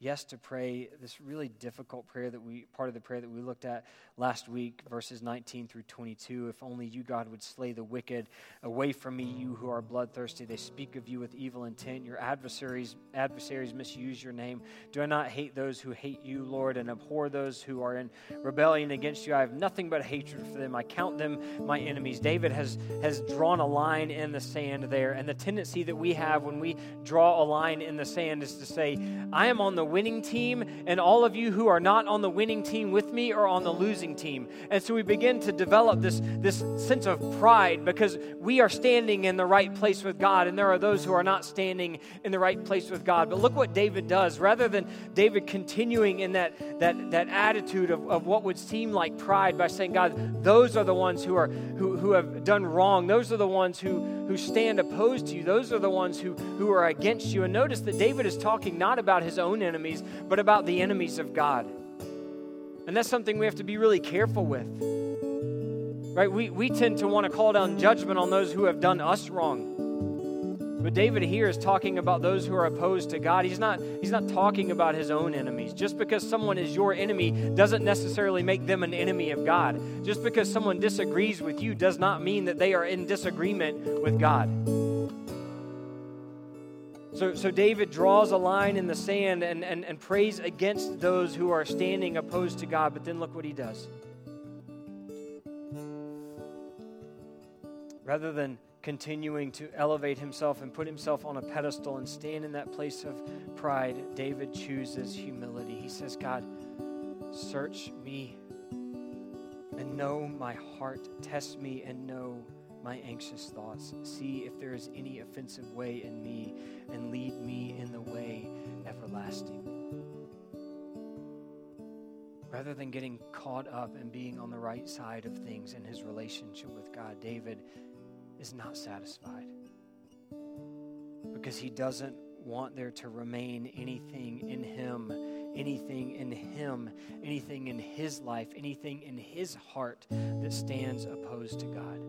yes 0.00 0.24
to 0.24 0.38
pray 0.38 0.88
this 1.00 1.20
really 1.20 1.48
difficult 1.48 2.06
prayer 2.06 2.30
that 2.30 2.40
we 2.40 2.66
part 2.76 2.88
of 2.88 2.94
the 2.94 3.00
prayer 3.00 3.20
that 3.20 3.30
we 3.30 3.40
looked 3.40 3.64
at 3.64 3.84
last 4.16 4.48
week 4.48 4.82
verses 4.88 5.22
19 5.22 5.66
through 5.66 5.82
22 5.82 6.48
if 6.48 6.62
only 6.62 6.86
you 6.86 7.02
god 7.02 7.28
would 7.28 7.42
slay 7.42 7.72
the 7.72 7.82
wicked 7.82 8.28
away 8.62 8.92
from 8.92 9.16
me 9.16 9.24
you 9.24 9.54
who 9.54 9.70
are 9.70 9.82
bloodthirsty. 9.82 10.44
They 10.44 10.56
speak 10.56 10.96
of 10.96 11.08
you 11.08 11.20
with 11.20 11.34
evil 11.34 11.64
intent. 11.64 12.04
Your 12.04 12.20
adversaries 12.20 12.96
adversaries 13.14 13.72
misuse 13.72 14.22
your 14.22 14.32
name. 14.32 14.62
Do 14.92 15.02
i 15.02 15.06
not 15.06 15.28
hate 15.28 15.54
those 15.54 15.80
who 15.80 15.90
hate 15.92 16.24
you 16.24 16.44
lord 16.44 16.76
and 16.76 16.90
abhor 16.90 17.28
those 17.28 17.62
who 17.62 17.82
are 17.82 17.96
in 17.96 18.10
rebellion 18.42 18.90
against 18.90 19.26
you? 19.26 19.34
I 19.34 19.40
have 19.40 19.52
nothing 19.52 19.88
but 19.88 20.02
hatred 20.02 20.46
for 20.46 20.58
them. 20.58 20.74
I 20.74 20.82
count 20.82 21.18
them 21.18 21.38
my 21.66 21.78
enemies. 21.78 22.20
David 22.20 22.52
has 22.52 22.78
has 23.02 23.20
drawn 23.22 23.60
a 23.60 23.66
line 23.66 24.10
in 24.10 24.32
the 24.32 24.40
sand 24.40 24.84
there 24.84 25.12
and 25.12 25.28
the 25.28 25.34
tendency 25.34 25.82
that 25.84 25.96
we 25.96 26.12
have 26.14 26.42
when 26.42 26.60
we 26.60 26.76
draw 27.04 27.42
a 27.42 27.44
line 27.44 27.80
in 27.80 27.96
the 27.96 28.04
sand 28.04 28.42
is 28.42 28.54
to 28.54 28.66
say 28.66 28.98
i 29.32 29.46
am 29.46 29.60
on 29.60 29.74
the 29.74 29.84
winning 29.88 30.22
team, 30.22 30.64
and 30.86 31.00
all 31.00 31.24
of 31.24 31.34
you 31.34 31.50
who 31.50 31.66
are 31.66 31.80
not 31.80 32.06
on 32.06 32.22
the 32.22 32.30
winning 32.30 32.62
team 32.62 32.92
with 32.92 33.12
me 33.12 33.32
are 33.32 33.46
on 33.46 33.64
the 33.64 33.72
losing 33.72 34.14
team. 34.14 34.48
And 34.70 34.82
so 34.82 34.94
we 34.94 35.02
begin 35.02 35.40
to 35.40 35.52
develop 35.52 36.00
this, 36.00 36.20
this 36.38 36.58
sense 36.76 37.06
of 37.06 37.20
pride 37.38 37.84
because 37.84 38.18
we 38.38 38.60
are 38.60 38.68
standing 38.68 39.24
in 39.24 39.36
the 39.36 39.46
right 39.46 39.74
place 39.74 40.02
with 40.02 40.18
God, 40.18 40.46
and 40.46 40.58
there 40.58 40.70
are 40.70 40.78
those 40.78 41.04
who 41.04 41.12
are 41.12 41.22
not 41.22 41.44
standing 41.44 41.98
in 42.24 42.32
the 42.32 42.38
right 42.38 42.62
place 42.64 42.90
with 42.90 43.04
God. 43.04 43.30
But 43.30 43.40
look 43.40 43.56
what 43.56 43.72
David 43.72 44.08
does. 44.08 44.38
Rather 44.38 44.68
than 44.68 44.86
David 45.14 45.46
continuing 45.46 46.20
in 46.20 46.32
that, 46.32 46.78
that, 46.80 47.10
that 47.10 47.28
attitude 47.28 47.90
of, 47.90 48.08
of 48.10 48.26
what 48.26 48.42
would 48.42 48.58
seem 48.58 48.92
like 48.92 49.16
pride 49.18 49.56
by 49.56 49.66
saying, 49.66 49.92
God, 49.92 50.42
those 50.42 50.76
are 50.76 50.84
the 50.84 50.94
ones 50.94 51.24
who, 51.24 51.36
are, 51.36 51.48
who, 51.48 51.96
who 51.96 52.12
have 52.12 52.44
done 52.44 52.64
wrong, 52.64 53.06
those 53.06 53.32
are 53.32 53.36
the 53.36 53.46
ones 53.46 53.78
who, 53.78 54.04
who 54.26 54.36
stand 54.36 54.80
opposed 54.80 55.28
to 55.28 55.36
you, 55.36 55.42
those 55.42 55.72
are 55.72 55.78
the 55.78 55.90
ones 55.90 56.20
who, 56.20 56.34
who 56.34 56.70
are 56.70 56.86
against 56.86 57.28
you. 57.28 57.44
And 57.44 57.52
notice 57.52 57.80
that 57.80 57.98
David 57.98 58.26
is 58.26 58.36
talking 58.36 58.78
not 58.78 58.98
about 58.98 59.22
his 59.22 59.38
own 59.38 59.62
enemies 59.62 59.77
enemies, 59.78 60.02
but 60.28 60.40
about 60.40 60.66
the 60.66 60.82
enemies 60.82 61.20
of 61.20 61.32
God. 61.32 61.64
And 62.86 62.96
that's 62.96 63.08
something 63.08 63.38
we 63.38 63.46
have 63.46 63.56
to 63.56 63.64
be 63.64 63.76
really 63.76 64.00
careful 64.00 64.44
with. 64.44 64.66
Right? 66.16 66.30
We, 66.30 66.50
we 66.50 66.68
tend 66.68 66.98
to 66.98 67.06
want 67.06 67.24
to 67.26 67.30
call 67.30 67.52
down 67.52 67.78
judgment 67.78 68.18
on 68.18 68.28
those 68.28 68.52
who 68.52 68.64
have 68.64 68.80
done 68.80 69.00
us 69.00 69.30
wrong. 69.30 69.76
But 70.80 70.94
David 70.94 71.22
here 71.22 71.48
is 71.48 71.56
talking 71.58 71.98
about 71.98 72.22
those 72.22 72.46
who 72.46 72.54
are 72.56 72.66
opposed 72.66 73.10
to 73.10 73.20
God. 73.20 73.44
He's 73.44 73.58
not, 73.58 73.80
he's 74.00 74.10
not 74.10 74.28
talking 74.28 74.72
about 74.72 74.94
his 74.96 75.10
own 75.10 75.34
enemies. 75.34 75.72
Just 75.74 75.96
because 75.96 76.28
someone 76.28 76.58
is 76.58 76.74
your 76.74 76.92
enemy 76.92 77.30
doesn't 77.30 77.84
necessarily 77.84 78.42
make 78.42 78.66
them 78.66 78.82
an 78.82 78.94
enemy 78.94 79.30
of 79.30 79.44
God. 79.44 79.80
Just 80.04 80.24
because 80.24 80.50
someone 80.50 80.80
disagrees 80.80 81.40
with 81.40 81.62
you 81.62 81.74
does 81.74 81.98
not 81.98 82.22
mean 82.22 82.46
that 82.46 82.58
they 82.58 82.74
are 82.74 82.84
in 82.84 83.06
disagreement 83.06 84.02
with 84.02 84.18
God. 84.18 84.48
So, 87.18 87.34
so 87.34 87.50
David 87.50 87.90
draws 87.90 88.30
a 88.30 88.36
line 88.36 88.76
in 88.76 88.86
the 88.86 88.94
sand 88.94 89.42
and, 89.42 89.64
and, 89.64 89.84
and 89.84 89.98
prays 89.98 90.38
against 90.38 91.00
those 91.00 91.34
who 91.34 91.50
are 91.50 91.64
standing 91.64 92.16
opposed 92.16 92.60
to 92.60 92.66
God. 92.66 92.94
But 92.94 93.04
then 93.04 93.18
look 93.18 93.34
what 93.34 93.44
he 93.44 93.52
does. 93.52 93.88
Rather 98.04 98.30
than 98.30 98.56
continuing 98.82 99.50
to 99.50 99.68
elevate 99.74 100.16
himself 100.16 100.62
and 100.62 100.72
put 100.72 100.86
himself 100.86 101.24
on 101.24 101.38
a 101.38 101.42
pedestal 101.42 101.96
and 101.96 102.08
stand 102.08 102.44
in 102.44 102.52
that 102.52 102.70
place 102.70 103.02
of 103.02 103.20
pride, 103.56 104.14
David 104.14 104.54
chooses 104.54 105.12
humility. 105.12 105.74
He 105.74 105.88
says, 105.88 106.14
God, 106.14 106.44
search 107.32 107.90
me 108.04 108.38
and 109.76 109.96
know 109.96 110.28
my 110.38 110.54
heart, 110.78 111.08
test 111.20 111.60
me 111.60 111.82
and 111.84 112.06
know 112.06 112.44
my 112.82 112.96
anxious 113.06 113.50
thoughts. 113.54 113.94
See 114.02 114.44
if 114.46 114.58
there 114.58 114.74
is 114.74 114.90
any 114.94 115.20
offensive 115.20 115.72
way 115.72 116.02
in 116.02 116.22
me, 116.22 116.54
and 116.92 117.10
lead 117.10 117.40
me 117.40 117.76
in 117.78 117.92
the 117.92 118.00
way 118.00 118.48
everlasting. 118.86 119.64
Rather 122.50 122.72
than 122.74 122.90
getting 122.90 123.18
caught 123.30 123.68
up 123.68 123.94
and 123.94 124.10
being 124.10 124.38
on 124.38 124.50
the 124.50 124.58
right 124.58 124.88
side 124.88 125.26
of 125.26 125.36
things 125.38 125.74
in 125.74 125.84
his 125.84 126.02
relationship 126.02 126.70
with 126.70 126.92
God, 126.92 127.20
David 127.20 127.62
is 128.40 128.54
not 128.54 128.76
satisfied 128.76 129.46
because 131.32 131.58
he 131.58 131.70
doesn't 131.70 132.14
want 132.44 132.74
there 132.74 132.90
to 132.90 133.08
remain 133.08 133.70
anything 133.76 134.48
in 134.48 134.62
him, 134.62 135.12
anything 135.54 136.12
in 136.12 136.32
him, 136.32 136.90
anything 137.22 137.68
in 137.68 137.78
his 137.78 138.20
life, 138.20 138.48
anything 138.56 139.02
in 139.02 139.18
his 139.18 139.54
heart 139.54 140.06
that 140.10 140.52
stands 140.52 141.04
opposed 141.04 141.60
to 141.60 141.66
God. 141.66 142.00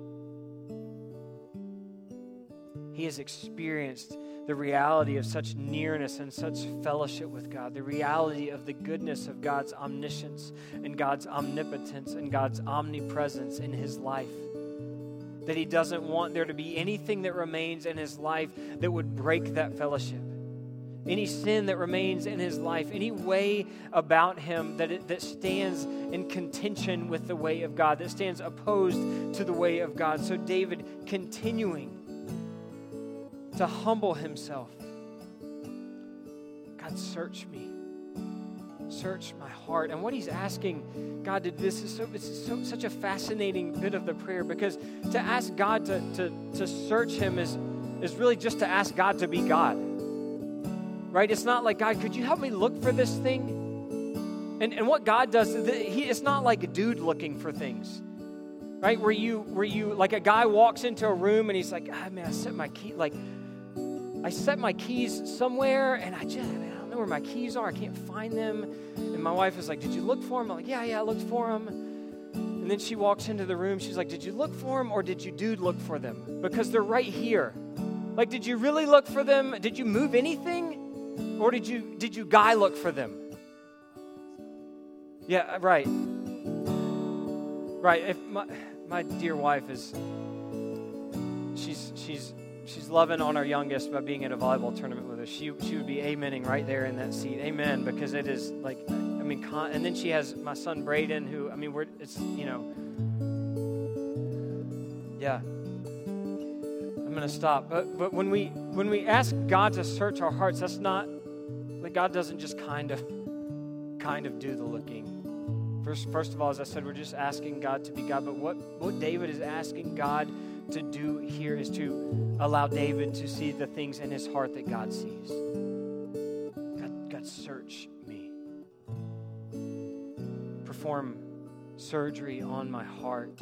He 3.00 3.06
has 3.06 3.18
experienced 3.18 4.18
the 4.46 4.54
reality 4.54 5.16
of 5.16 5.26
such 5.26 5.56
nearness 5.56 6.20
and 6.20 6.34
such 6.34 6.66
fellowship 6.84 7.30
with 7.30 7.50
God, 7.50 7.74
the 7.74 7.82
reality 7.82 8.50
of 8.50 8.66
the 8.66 8.74
goodness 8.74 9.28
of 9.28 9.40
God's 9.40 9.72
omniscience 9.72 10.52
and 10.74 10.98
God's 10.98 11.26
omnipotence 11.26 12.12
and 12.12 12.30
God's 12.30 12.60
omnipresence 12.68 13.60
in 13.60 13.72
his 13.72 13.98
life 13.98 14.28
that 15.46 15.56
he 15.56 15.64
doesn't 15.64 16.04
want 16.04 16.34
there 16.34 16.44
to 16.44 16.54
be 16.54 16.76
anything 16.76 17.22
that 17.22 17.36
remains 17.36 17.86
in 17.86 17.96
his 17.96 18.20
life 18.20 18.50
that 18.82 18.92
would 18.92 19.16
break 19.16 19.54
that 19.54 19.78
fellowship. 19.78 20.20
Any 21.08 21.26
sin 21.26 21.68
that 21.68 21.78
remains 21.78 22.26
in 22.26 22.38
his 22.38 22.60
life, 22.60 22.90
any 22.92 23.12
way 23.12 23.66
about 23.94 24.38
him 24.38 24.76
that, 24.76 24.92
it, 24.92 25.08
that 25.08 25.22
stands 25.22 25.86
in 25.86 26.28
contention 26.28 27.08
with 27.08 27.30
the 27.30 27.36
way 27.38 27.62
of 27.62 27.78
God, 27.78 28.00
that 28.00 28.12
stands 28.12 28.42
opposed 28.42 29.36
to 29.36 29.46
the 29.46 29.54
way 29.54 29.80
of 29.80 29.96
God. 29.96 30.20
So, 30.20 30.36
David 30.36 30.86
continuing 31.06 31.99
to 33.60 33.68
humble 33.68 34.14
himself. 34.14 34.70
God, 36.78 36.98
search 36.98 37.46
me 37.52 37.70
search 38.92 39.34
my 39.40 39.50
heart. 39.50 39.92
And 39.92 40.02
what 40.02 40.14
he's 40.14 40.28
asking 40.28 41.22
God 41.24 41.44
to 41.44 41.52
this 41.52 41.82
is 41.82 41.96
so 41.96 42.08
it's 42.14 42.46
so, 42.46 42.64
such 42.64 42.84
a 42.84 42.90
fascinating 42.90 43.72
bit 43.80 43.94
of 43.94 44.06
the 44.06 44.14
prayer 44.14 44.44
because 44.44 44.78
to 45.12 45.20
ask 45.20 45.56
God 45.56 45.86
to, 45.86 46.00
to, 46.16 46.30
to 46.58 46.68
search 46.68 47.14
him 47.14 47.40
is, 47.40 47.58
is 48.02 48.16
really 48.16 48.36
just 48.36 48.60
to 48.60 48.68
ask 48.68 48.96
God 48.96 49.20
to 49.20 49.28
be 49.28 49.42
God. 49.42 49.78
Right? 51.12 51.30
It's 51.30 51.44
not 51.44 51.64
like, 51.64 51.80
God, 51.80 52.00
could 52.02 52.16
you 52.16 52.24
help 52.24 52.40
me 52.40 52.50
look 52.50 52.82
for 52.82 52.92
this 52.92 53.16
thing? 53.18 54.58
And, 54.62 54.74
and 54.74 54.88
what 54.88 55.06
God 55.06 55.32
does, 55.32 55.54
he, 55.54 56.04
it's 56.04 56.22
not 56.22 56.44
like 56.44 56.64
a 56.64 56.68
dude 56.68 57.00
looking 57.00 57.38
for 57.38 57.52
things. 57.52 58.02
Right? 58.82 59.00
Where 59.00 59.12
you, 59.12 59.40
where 59.40 59.66
you, 59.66 59.94
like 59.94 60.14
a 60.14 60.20
guy 60.20 60.46
walks 60.46 60.84
into 60.84 61.08
a 61.08 61.14
room 61.14 61.50
and 61.50 61.58
he's 61.58 61.72
like, 61.72 61.90
ah, 61.92 62.10
man, 62.10 62.28
I 62.28 62.32
set 62.32 62.54
my 62.54 62.70
key, 62.70 62.94
like, 62.94 63.14
I 64.24 64.30
set 64.30 64.60
my 64.60 64.74
keys 64.74 65.22
somewhere 65.38 65.96
and 65.96 66.16
I 66.16 66.24
just, 66.24 66.50
I 66.50 66.54
don't 66.54 66.90
know 66.90 66.98
where 66.98 67.08
my 67.08 67.22
keys 67.22 67.56
are. 67.56 67.68
I 67.68 67.72
can't 67.72 67.98
find 67.98 68.34
them. 68.34 68.64
And 68.96 69.24
my 69.24 69.32
wife 69.32 69.58
is 69.58 69.70
like, 69.70 69.80
Did 69.80 69.94
you 69.94 70.02
look 70.02 70.22
for 70.24 70.42
them? 70.42 70.52
I'm 70.52 70.58
like, 70.58 70.68
Yeah, 70.68 70.84
yeah, 70.84 71.00
I 71.00 71.04
looked 71.04 71.24
for 71.24 71.48
them. 71.48 71.68
And 72.34 72.70
then 72.70 72.80
she 72.80 72.96
walks 72.96 73.30
into 73.30 73.46
the 73.46 73.56
room. 73.56 73.80
She's 73.80 73.98
like, 73.98 74.10
Did 74.10 74.24
you 74.24 74.34
look 74.34 74.54
for 74.54 74.80
them 74.80 74.92
or 74.92 75.02
did 75.02 75.24
you 75.24 75.32
dude 75.32 75.60
look 75.60 75.80
for 75.80 76.00
them? 76.00 76.42
Because 76.42 76.70
they're 76.72 76.82
right 76.82 77.06
here. 77.06 77.54
Like, 78.16 78.30
did 78.30 78.46
you 78.46 78.58
really 78.58 78.86
look 78.86 79.08
for 79.08 79.24
them? 79.24 79.56
Did 79.62 79.78
you 79.78 79.86
move 79.86 80.14
anything? 80.14 81.38
Or 81.40 81.52
did 81.52 81.66
you 81.66 81.96
did 81.98 82.14
you 82.18 82.26
guy 82.26 82.54
look 82.54 82.76
for 82.76 82.92
them? 82.92 83.16
Yeah, 85.26 85.56
uh, 85.56 85.60
right. 85.60 85.88
Right. 87.82 88.04
If 88.04 88.18
my 88.20 88.46
my 88.90 89.04
dear 89.04 89.38
wife 89.38 89.70
is 89.70 89.94
she's 91.56 91.94
she's 91.96 92.34
she's 92.70 92.90
loving 92.90 93.20
on 93.22 93.36
our 93.36 93.46
youngest 93.46 93.92
by 93.92 94.02
being 94.02 94.24
at 94.26 94.32
a 94.32 94.38
volleyball 94.38 94.78
tournament 94.78 95.08
with 95.08 95.20
us. 95.20 95.28
She, 95.28 95.52
she 95.62 95.76
would 95.76 95.88
be 95.88 95.98
amening 95.98 96.46
right 96.46 96.66
there 96.66 96.86
in 96.86 96.96
that 96.98 97.14
seat. 97.14 97.40
Amen. 97.40 97.84
Because 97.84 98.14
it 98.14 98.28
is 98.28 98.52
like, 98.52 98.78
I 98.90 98.94
mean, 98.94 99.44
con- 99.44 99.72
and 99.72 99.84
then 99.84 99.96
she 99.96 100.10
has 100.10 100.36
my 100.36 100.54
son 100.54 100.84
Braden, 100.84 101.28
who, 101.28 101.50
I 101.50 101.56
mean, 101.56 101.74
we're, 101.74 101.86
it's, 102.00 102.20
you 102.20 102.46
know, 102.46 102.74
yeah. 105.20 105.42
I'm 106.98 107.16
to 107.16 107.30
stop. 107.30 107.70
But, 107.70 107.98
but 107.98 108.14
when 108.14 108.30
we, 108.30 108.46
when 108.48 108.90
we 108.90 109.06
ask 109.08 109.36
God 109.48 109.74
to 109.74 109.84
search 109.84 110.22
our 110.22 110.32
hearts, 110.32 110.60
that's 110.60 110.78
not, 110.78 111.08
like, 111.82 111.94
God 111.94 112.14
doesn't 112.14 112.40
just 112.40 112.58
kind 112.60 112.92
of, 112.92 113.04
kind 114.00 114.26
of 114.26 114.40
do 114.40 114.56
the 114.56 114.64
looking. 114.64 115.82
First, 115.84 116.12
first 116.12 116.34
of 116.34 116.42
all, 116.42 116.50
as 116.50 116.60
I 116.60 116.64
said, 116.64 116.86
we're 116.86 116.94
just 116.94 117.16
asking 117.16 117.62
God 117.62 117.84
to 117.86 117.92
be 117.92 118.04
God. 118.04 118.26
But 118.26 118.36
what, 118.36 118.56
what 118.80 119.00
David 119.00 119.30
is 119.30 119.42
asking 119.42 119.96
God 119.96 120.30
to 120.72 120.82
do 120.82 121.18
here 121.18 121.56
is 121.56 121.70
to 121.72 122.38
allow 122.40 122.68
David 122.68 123.14
to 123.16 123.28
see 123.28 123.52
the 123.52 123.68
things 123.68 124.00
in 124.00 124.12
his 124.12 124.28
heart 124.28 124.54
that 124.54 124.70
God 124.70 124.94
sees. 124.94 125.30
God, 126.80 127.10
God 127.10 127.26
search 127.26 127.90
me. 128.06 128.32
Perform 130.66 131.18
surgery 131.78 132.42
on 132.42 132.70
my 132.70 132.84
heart 132.84 133.40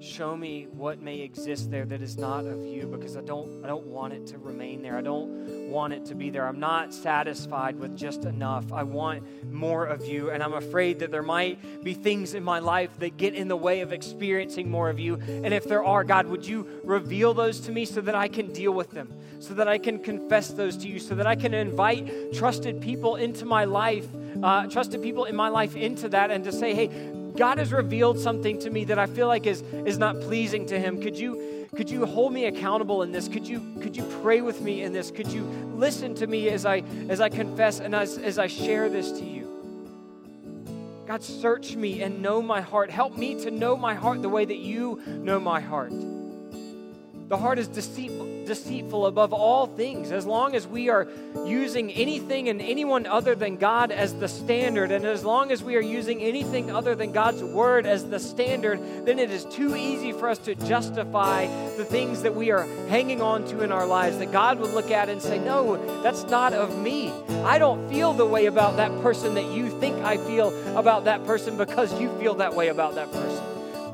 show 0.00 0.36
me 0.36 0.68
what 0.70 1.02
may 1.02 1.20
exist 1.20 1.70
there 1.70 1.84
that 1.84 2.00
is 2.00 2.16
not 2.16 2.46
of 2.46 2.64
you 2.64 2.86
because 2.86 3.16
I 3.16 3.20
don't 3.20 3.64
I 3.64 3.66
don't 3.66 3.86
want 3.86 4.12
it 4.12 4.26
to 4.28 4.38
remain 4.38 4.80
there. 4.82 4.96
I 4.96 5.00
don't 5.00 5.70
want 5.70 5.92
it 5.92 6.04
to 6.06 6.14
be 6.14 6.30
there. 6.30 6.46
I'm 6.46 6.60
not 6.60 6.94
satisfied 6.94 7.78
with 7.78 7.96
just 7.96 8.24
enough. 8.24 8.72
I 8.72 8.84
want 8.84 9.52
more 9.52 9.86
of 9.86 10.06
you 10.06 10.30
and 10.30 10.42
I'm 10.42 10.54
afraid 10.54 11.00
that 11.00 11.10
there 11.10 11.22
might 11.22 11.82
be 11.82 11.94
things 11.94 12.34
in 12.34 12.44
my 12.44 12.60
life 12.60 12.90
that 13.00 13.16
get 13.16 13.34
in 13.34 13.48
the 13.48 13.56
way 13.56 13.80
of 13.80 13.92
experiencing 13.92 14.70
more 14.70 14.88
of 14.88 15.00
you. 15.00 15.16
And 15.16 15.52
if 15.52 15.64
there 15.64 15.84
are, 15.84 16.04
God, 16.04 16.26
would 16.26 16.46
you 16.46 16.80
reveal 16.84 17.34
those 17.34 17.60
to 17.60 17.72
me 17.72 17.84
so 17.84 18.00
that 18.00 18.14
I 18.14 18.28
can 18.28 18.52
deal 18.52 18.72
with 18.72 18.90
them, 18.90 19.12
so 19.40 19.54
that 19.54 19.66
I 19.66 19.78
can 19.78 19.98
confess 19.98 20.48
those 20.48 20.76
to 20.78 20.88
you, 20.88 21.00
so 21.00 21.14
that 21.16 21.26
I 21.26 21.34
can 21.34 21.54
invite 21.54 22.32
trusted 22.32 22.80
people 22.80 23.16
into 23.16 23.44
my 23.44 23.64
life, 23.64 24.06
uh, 24.42 24.68
trusted 24.68 25.02
people 25.02 25.24
in 25.24 25.34
my 25.34 25.48
life 25.48 25.74
into 25.74 26.08
that 26.10 26.30
and 26.30 26.44
to 26.44 26.52
say, 26.52 26.74
"Hey, 26.74 26.88
God 27.38 27.58
has 27.58 27.72
revealed 27.72 28.18
something 28.18 28.58
to 28.58 28.70
me 28.70 28.84
that 28.86 28.98
I 28.98 29.06
feel 29.06 29.28
like 29.28 29.46
is, 29.46 29.62
is 29.86 29.96
not 29.96 30.20
pleasing 30.20 30.66
to 30.66 30.78
him. 30.78 31.00
Could 31.00 31.16
you, 31.16 31.68
could 31.76 31.88
you 31.88 32.04
hold 32.04 32.32
me 32.32 32.46
accountable 32.46 33.02
in 33.02 33.12
this? 33.12 33.28
Could 33.28 33.46
you, 33.46 33.60
could 33.80 33.96
you 33.96 34.02
pray 34.22 34.40
with 34.40 34.60
me 34.60 34.82
in 34.82 34.92
this? 34.92 35.12
Could 35.12 35.28
you 35.28 35.44
listen 35.76 36.16
to 36.16 36.26
me 36.26 36.48
as 36.48 36.66
I, 36.66 36.82
as 37.08 37.20
I 37.20 37.28
confess 37.28 37.78
and 37.78 37.94
as, 37.94 38.18
as 38.18 38.38
I 38.38 38.48
share 38.48 38.88
this 38.88 39.12
to 39.12 39.24
you? 39.24 39.46
God, 41.06 41.22
search 41.22 41.76
me 41.76 42.02
and 42.02 42.20
know 42.20 42.42
my 42.42 42.60
heart. 42.60 42.90
Help 42.90 43.16
me 43.16 43.40
to 43.42 43.52
know 43.52 43.76
my 43.76 43.94
heart 43.94 44.20
the 44.20 44.28
way 44.28 44.44
that 44.44 44.58
you 44.58 45.00
know 45.06 45.38
my 45.38 45.60
heart. 45.60 45.92
The 47.28 47.36
heart 47.36 47.58
is 47.58 47.68
deceitful, 47.68 48.46
deceitful 48.46 49.04
above 49.04 49.34
all 49.34 49.66
things. 49.66 50.12
As 50.12 50.24
long 50.24 50.54
as 50.54 50.66
we 50.66 50.88
are 50.88 51.06
using 51.44 51.92
anything 51.92 52.48
and 52.48 52.62
anyone 52.62 53.04
other 53.04 53.34
than 53.34 53.58
God 53.58 53.90
as 53.90 54.14
the 54.14 54.28
standard, 54.28 54.90
and 54.90 55.04
as 55.04 55.26
long 55.26 55.52
as 55.52 55.62
we 55.62 55.76
are 55.76 55.82
using 55.82 56.22
anything 56.22 56.70
other 56.70 56.94
than 56.94 57.12
God's 57.12 57.44
word 57.44 57.84
as 57.84 58.08
the 58.08 58.18
standard, 58.18 58.80
then 59.04 59.18
it 59.18 59.30
is 59.30 59.44
too 59.44 59.76
easy 59.76 60.12
for 60.12 60.30
us 60.30 60.38
to 60.38 60.54
justify 60.54 61.46
the 61.76 61.84
things 61.84 62.22
that 62.22 62.34
we 62.34 62.50
are 62.50 62.64
hanging 62.88 63.20
on 63.20 63.44
to 63.48 63.60
in 63.60 63.72
our 63.72 63.86
lives. 63.86 64.16
That 64.16 64.32
God 64.32 64.58
would 64.60 64.72
look 64.72 64.90
at 64.90 65.10
and 65.10 65.20
say, 65.20 65.38
No, 65.38 65.76
that's 66.02 66.24
not 66.24 66.54
of 66.54 66.78
me. 66.78 67.12
I 67.44 67.58
don't 67.58 67.90
feel 67.90 68.14
the 68.14 68.24
way 68.24 68.46
about 68.46 68.78
that 68.78 69.02
person 69.02 69.34
that 69.34 69.52
you 69.52 69.68
think 69.80 69.96
I 69.98 70.16
feel 70.16 70.48
about 70.78 71.04
that 71.04 71.26
person 71.26 71.58
because 71.58 71.92
you 72.00 72.10
feel 72.18 72.36
that 72.36 72.54
way 72.54 72.68
about 72.68 72.94
that 72.94 73.12
person. 73.12 73.47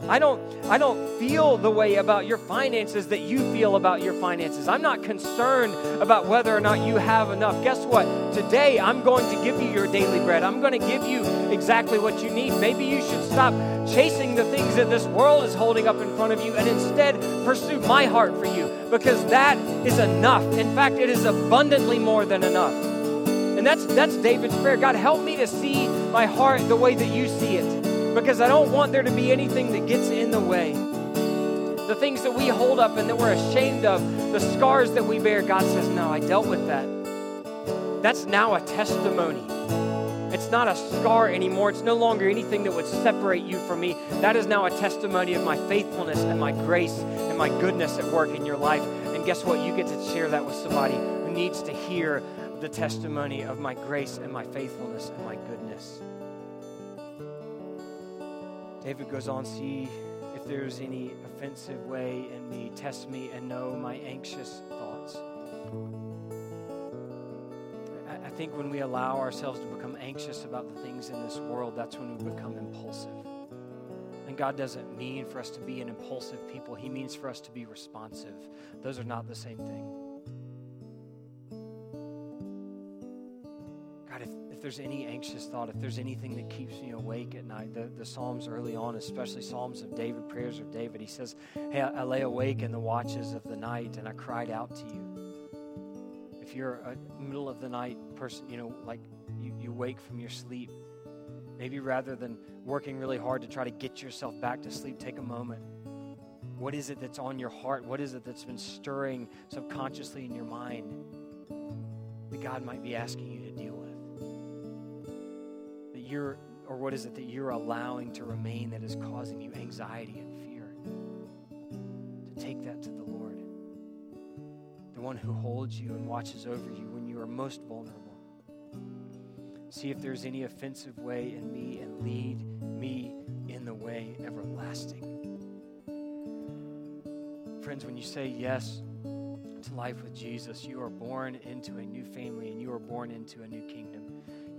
I 0.09 0.18
don't, 0.18 0.40
I 0.66 0.76
don't 0.76 1.18
feel 1.18 1.57
the 1.57 1.70
way 1.70 1.96
about 1.96 2.26
your 2.26 2.37
finances 2.37 3.09
that 3.09 3.20
you 3.20 3.38
feel 3.52 3.76
about 3.76 4.02
your 4.02 4.12
finances. 4.14 4.68
I'm 4.68 4.83
not 4.83 5.02
concerned 5.02 5.74
about 6.02 6.26
whether 6.26 6.54
or 6.54 6.61
not 6.61 6.80
you 6.80 6.96
have 6.96 7.30
enough. 7.30 7.62
Guess 7.64 7.87
what? 7.87 8.04
Today, 8.35 8.78
I'm 8.78 9.02
going 9.02 9.24
to 9.35 9.42
give 9.42 9.61
you 9.62 9.70
your 9.70 9.87
daily 9.87 10.20
bread. 10.20 10.42
I'm 10.42 10.61
going 10.61 10.78
to 10.78 10.87
give 10.87 11.07
you 11.07 11.24
exactly 11.50 11.98
what 11.98 12.22
you 12.22 12.30
need. 12.30 12.50
Maybe 12.61 12.85
you 12.85 13.00
should 13.00 13.24
stop 13.24 13.54
chasing 13.88 14.35
the 14.35 14.44
things 14.44 14.76
that 14.76 14.90
this 14.90 15.07
world 15.07 15.44
is 15.44 15.54
holding 15.54 15.88
up 15.88 15.96
in 15.96 16.14
front 16.16 16.33
of 16.33 16.44
you 16.44 16.54
and 16.54 16.68
instead 16.68 17.20
pursue 17.44 17.80
my 17.80 18.04
heart 18.04 18.37
for 18.37 18.46
you 18.46 18.68
because 18.90 19.24
that 19.26 19.57
is 19.87 19.98
enough. 19.98 20.42
In 20.59 20.74
fact, 20.74 20.96
it 20.96 21.09
is 21.09 21.24
abundantly 21.24 21.98
more 21.98 22.26
than 22.26 22.42
enough. 22.42 22.74
And 23.57 23.66
that's, 23.66 23.87
that's 23.87 24.16
David's 24.16 24.57
prayer. 24.57 24.76
God, 24.76 24.96
help 24.96 25.22
me 25.22 25.37
to 25.37 25.46
see 25.46 25.88
my 25.88 26.26
heart 26.26 26.66
the 26.68 26.76
way 26.76 26.94
that 26.94 27.09
you 27.09 27.28
see 27.28 27.57
it 27.57 27.93
because 28.14 28.40
I 28.40 28.48
don't 28.48 28.70
want 28.70 28.92
there 28.92 29.03
to 29.03 29.11
be 29.11 29.33
anything 29.33 29.72
that 29.72 29.87
gets 29.87 30.09
in 30.09 30.31
the 30.31 30.40
way. 30.40 30.72
The 30.72 31.96
things 31.98 32.22
that 32.22 32.35
we 32.35 32.48
hold 32.48 32.79
up 32.79 32.96
and 32.96 33.09
that 33.09 33.18
we're 33.18 33.33
ashamed 33.33 33.85
of, 33.85 34.00
the 34.33 34.40
scars 34.40 34.92
that 34.92 35.05
we 35.05 35.18
bear, 35.18 35.42
God 35.42 35.62
says, 35.62 35.88
No, 35.88 36.11
I 36.11 36.20
dealt 36.20 36.46
with 36.46 36.66
that. 36.68 36.87
That's 38.03 38.24
now 38.24 38.55
a 38.55 38.61
testimony. 38.61 39.42
It's 40.35 40.50
not 40.50 40.66
a 40.68 40.74
scar 40.74 41.29
anymore. 41.29 41.70
It's 41.70 41.83
no 41.83 41.94
longer 41.94 42.29
anything 42.29 42.64
that 42.64 42.72
would 42.72 42.87
separate 42.87 43.44
you 43.44 43.59
from 43.66 43.81
me. 43.81 43.96
That 44.20 44.37
is 44.37 44.46
now 44.46 44.64
a 44.64 44.70
testimony 44.70 45.35
of 45.35 45.44
my 45.44 45.57
faithfulness 45.68 46.18
and 46.18 46.40
my 46.40 46.53
grace 46.53 46.98
and 46.98 47.38
my 47.38 47.48
goodness 47.48 47.98
at 47.98 48.05
work 48.07 48.31
in 48.31 48.44
your 48.44 48.57
life. 48.57 48.83
And 49.14 49.24
guess 49.24 49.44
what? 49.44 49.64
You 49.64 49.77
get 49.77 49.87
to 49.87 50.05
share 50.12 50.29
that 50.31 50.44
with 50.44 50.57
somebody 50.57 50.94
who 50.94 51.31
needs 51.31 51.62
to 51.62 51.72
hear 51.72 52.22
the 52.61 52.68
testimony 52.68 53.42
of 53.42 53.59
my 53.59 53.74
grace 53.74 54.18
and 54.18 54.33
my 54.33 54.44
faithfulness 54.44 55.11
and 55.11 55.24
my 55.24 55.37
goodness. 55.37 56.00
David 58.84 59.08
goes 59.08 59.28
on, 59.28 59.46
see 59.46 59.88
if 60.34 60.44
there's 60.44 60.78
any 60.78 61.12
offensive 61.24 61.86
way 61.86 62.26
in 62.34 62.50
me. 62.50 62.70
Test 62.76 63.08
me 63.08 63.30
and 63.32 63.48
know 63.48 63.74
my 63.74 63.94
anxious 63.94 64.60
thoughts. 64.68 65.16
I, 68.06 68.26
I 68.26 68.30
think 68.30 68.54
when 68.54 68.68
we 68.68 68.80
allow 68.80 69.18
ourselves 69.18 69.60
to 69.60 69.66
become 69.66 69.96
anxious 69.98 70.44
about 70.44 70.68
the 70.74 70.80
things 70.82 71.08
in 71.08 71.22
this 71.22 71.38
world, 71.38 71.74
that's 71.74 71.96
when 71.96 72.18
we 72.18 72.30
become 72.30 72.58
impulsive. 72.58 73.26
And 74.28 74.36
God 74.36 74.54
doesn't 74.54 74.98
mean 74.98 75.24
for 75.24 75.38
us 75.38 75.48
to 75.50 75.60
be 75.60 75.80
an 75.80 75.88
impulsive 75.88 76.46
people, 76.52 76.74
He 76.74 76.90
means 76.90 77.14
for 77.14 77.30
us 77.30 77.40
to 77.40 77.50
be 77.50 77.64
responsive. 77.64 78.36
Those 78.82 78.98
are 78.98 79.04
not 79.04 79.26
the 79.26 79.34
same 79.34 79.58
thing. 79.58 80.03
There's 84.64 84.81
any 84.81 85.05
anxious 85.05 85.44
thought, 85.44 85.68
if 85.68 85.79
there's 85.79 85.98
anything 85.98 86.35
that 86.37 86.48
keeps 86.48 86.81
me 86.81 86.92
awake 86.92 87.35
at 87.35 87.44
night, 87.44 87.74
the, 87.74 87.90
the 87.98 88.05
Psalms 88.07 88.48
early 88.48 88.74
on, 88.74 88.94
especially 88.94 89.42
Psalms 89.42 89.83
of 89.83 89.94
David, 89.94 90.27
prayers 90.27 90.59
of 90.59 90.70
David, 90.70 91.03
he 91.03 91.07
says, 91.07 91.37
Hey, 91.70 91.83
I, 91.83 91.90
I 91.90 92.03
lay 92.03 92.22
awake 92.22 92.62
in 92.62 92.72
the 92.72 92.79
watches 92.79 93.35
of 93.35 93.44
the 93.44 93.57
night 93.57 93.98
and 93.98 94.09
I 94.09 94.12
cried 94.12 94.48
out 94.48 94.74
to 94.77 94.87
you. 94.87 95.53
If 96.40 96.57
you're 96.57 96.77
a 96.77 96.96
middle 97.22 97.46
of 97.46 97.61
the 97.61 97.68
night 97.68 97.98
person, 98.16 98.48
you 98.48 98.57
know, 98.57 98.74
like 98.87 99.00
you, 99.38 99.53
you 99.61 99.70
wake 99.70 100.00
from 100.00 100.18
your 100.18 100.31
sleep, 100.31 100.70
maybe 101.59 101.79
rather 101.79 102.16
than 102.16 102.38
working 102.64 102.98
really 102.98 103.18
hard 103.18 103.42
to 103.42 103.48
try 103.48 103.64
to 103.64 103.70
get 103.70 104.00
yourself 104.00 104.33
back 104.40 104.62
to 104.62 104.70
sleep, 104.70 104.98
take 104.98 105.18
a 105.18 105.22
moment. 105.22 105.61
What 106.57 106.74
is 106.74 106.88
it 106.88 107.03
that's 107.03 107.18
on 107.18 107.38
your 107.38 107.50
heart? 107.50 107.85
What 107.85 108.00
is 108.00 108.14
it 108.14 108.24
that's 108.24 108.44
been 108.44 108.57
stirring 108.57 109.29
subconsciously 109.48 110.24
in 110.24 110.35
your 110.35 110.46
mind 110.46 111.05
that 112.31 112.40
God 112.40 112.64
might 112.64 112.83
be 112.83 112.96
asking 112.96 113.31
you 113.31 113.43
you're, 116.04 116.38
or 116.66 116.76
what 116.76 116.94
is 116.94 117.04
it 117.04 117.14
that 117.14 117.24
you're 117.24 117.50
allowing 117.50 118.12
to 118.12 118.24
remain 118.24 118.70
that 118.70 118.82
is 118.82 118.96
causing 118.96 119.40
you 119.40 119.52
anxiety 119.54 120.18
and 120.18 120.32
fear? 120.40 120.74
To 122.34 122.42
take 122.42 122.64
that 122.64 122.82
to 122.82 122.90
the 122.90 123.02
Lord, 123.02 123.42
the 124.94 125.00
one 125.00 125.16
who 125.16 125.32
holds 125.32 125.78
you 125.80 125.90
and 125.90 126.06
watches 126.06 126.46
over 126.46 126.70
you 126.70 126.88
when 126.90 127.06
you 127.06 127.20
are 127.20 127.26
most 127.26 127.62
vulnerable. 127.62 128.00
See 129.70 129.90
if 129.90 130.00
there's 130.00 130.24
any 130.24 130.44
offensive 130.44 130.98
way 130.98 131.34
in 131.34 131.52
me 131.52 131.80
and 131.80 132.00
lead 132.00 132.44
me 132.62 133.12
in 133.48 133.64
the 133.64 133.74
way 133.74 134.16
everlasting. 134.24 135.10
Friends, 137.62 137.84
when 137.84 137.96
you 137.96 138.02
say 138.02 138.26
yes 138.26 138.82
to 139.02 139.74
life 139.74 140.02
with 140.02 140.14
Jesus, 140.14 140.64
you 140.64 140.80
are 140.80 140.90
born 140.90 141.36
into 141.44 141.78
a 141.78 141.82
new 141.82 142.04
family 142.04 142.50
and 142.50 142.60
you 142.60 142.70
are 142.72 142.78
born 142.78 143.10
into 143.10 143.42
a 143.42 143.48
new 143.48 143.62
kingdom. 143.62 144.03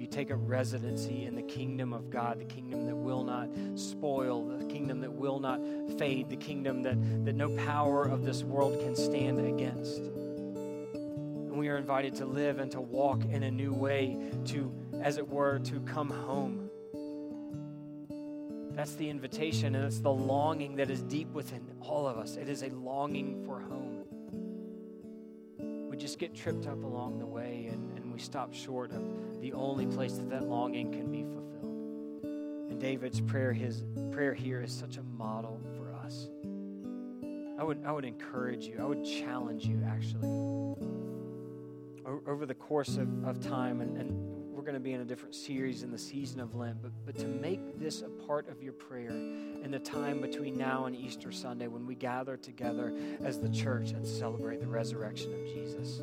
You 0.06 0.12
take 0.12 0.30
a 0.30 0.36
residency 0.36 1.26
in 1.26 1.34
the 1.34 1.42
kingdom 1.42 1.92
of 1.92 2.12
God, 2.12 2.40
the 2.40 2.46
kingdom 2.46 2.86
that 2.86 2.96
will 2.96 3.24
not 3.24 3.50
spoil, 3.74 4.46
the 4.46 4.64
kingdom 4.66 5.02
that 5.02 5.12
will 5.12 5.40
not 5.40 5.60
fade, 5.98 6.30
the 6.30 6.36
kingdom 6.36 6.84
that, 6.84 7.26
that 7.26 7.34
no 7.34 7.50
power 7.66 8.06
of 8.06 8.24
this 8.24 8.44
world 8.44 8.80
can 8.82 8.96
stand 8.96 9.40
against. 9.40 9.98
And 9.98 11.58
we 11.58 11.70
are 11.70 11.78
invited 11.78 12.14
to 12.18 12.28
live 12.28 12.60
and 12.60 12.72
to 12.74 12.82
walk 12.82 13.26
in 13.26 13.42
a 13.42 13.50
new 13.50 13.74
way, 13.74 14.16
to, 14.50 14.72
as 15.02 15.18
it 15.18 15.28
were, 15.28 15.58
to 15.58 15.80
come 15.80 16.12
home 16.12 16.70
that's 18.76 18.96
the 18.96 19.10
invitation, 19.10 19.74
and 19.74 19.86
it's 19.86 20.02
the 20.02 20.12
longing 20.12 20.76
that 20.76 20.92
is 20.92 21.02
deep 21.02 21.32
within 21.32 21.66
all 21.80 22.08
of 22.08 22.18
us. 22.18 22.36
It 22.36 22.50
is 22.50 22.62
a 22.62 22.68
longing 22.72 23.42
for 23.46 23.62
home. 23.62 24.04
We 25.90 25.96
just 25.96 26.20
get 26.20 26.36
tripped 26.36 26.68
up 26.68 26.84
along 26.84 27.20
the 27.20 27.26
way, 27.26 27.70
and, 27.72 27.90
and 27.95 27.95
we 28.16 28.22
stop 28.22 28.54
short 28.54 28.92
of 28.94 29.04
the 29.42 29.52
only 29.52 29.86
place 29.86 30.14
that 30.14 30.30
that 30.30 30.48
longing 30.48 30.90
can 30.90 31.12
be 31.12 31.24
fulfilled. 31.24 32.72
And 32.72 32.80
David's 32.80 33.20
prayer, 33.20 33.52
his 33.52 33.84
prayer 34.10 34.34
here, 34.34 34.62
is 34.62 34.72
such 34.72 34.96
a 34.96 35.04
model 35.04 35.60
for 35.76 35.94
us. 35.94 36.30
I 37.60 37.64
would, 37.66 37.84
I 37.86 37.92
would 37.92 38.06
encourage 38.06 38.68
you, 38.68 38.78
I 38.80 38.86
would 38.86 39.04
challenge 39.04 39.66
you 39.66 39.84
actually. 39.86 40.30
Over 42.26 42.46
the 42.46 42.54
course 42.54 42.96
of, 42.96 43.26
of 43.26 43.46
time, 43.46 43.82
and, 43.82 43.98
and 43.98 44.12
we're 44.54 44.64
going 44.64 44.76
to 44.76 44.80
be 44.80 44.94
in 44.94 45.02
a 45.02 45.06
different 45.06 45.36
series 45.36 45.84
in 45.84 45.92
the 45.92 45.98
season 45.98 46.40
of 46.40 46.56
Lent, 46.56 46.82
but, 46.82 46.94
but 47.06 47.18
to 47.18 47.28
make 47.28 47.78
this 47.78 48.02
a 48.02 48.08
part 48.26 48.48
of 48.48 48.64
your 48.64 48.72
prayer 48.72 49.10
in 49.10 49.72
the 49.72 49.80
time 49.80 50.22
between 50.22 50.58
now 50.58 50.86
and 50.86 50.96
Easter 50.96 51.34
Sunday 51.34 51.68
when 51.68 51.86
we 51.86 51.96
gather 51.96 52.38
together 52.38 52.94
as 53.26 53.40
the 53.40 53.50
church 53.50 53.92
and 53.92 54.08
celebrate 54.08 54.62
the 54.62 54.68
resurrection 54.68 55.34
of 55.34 55.46
Jesus. 55.54 56.02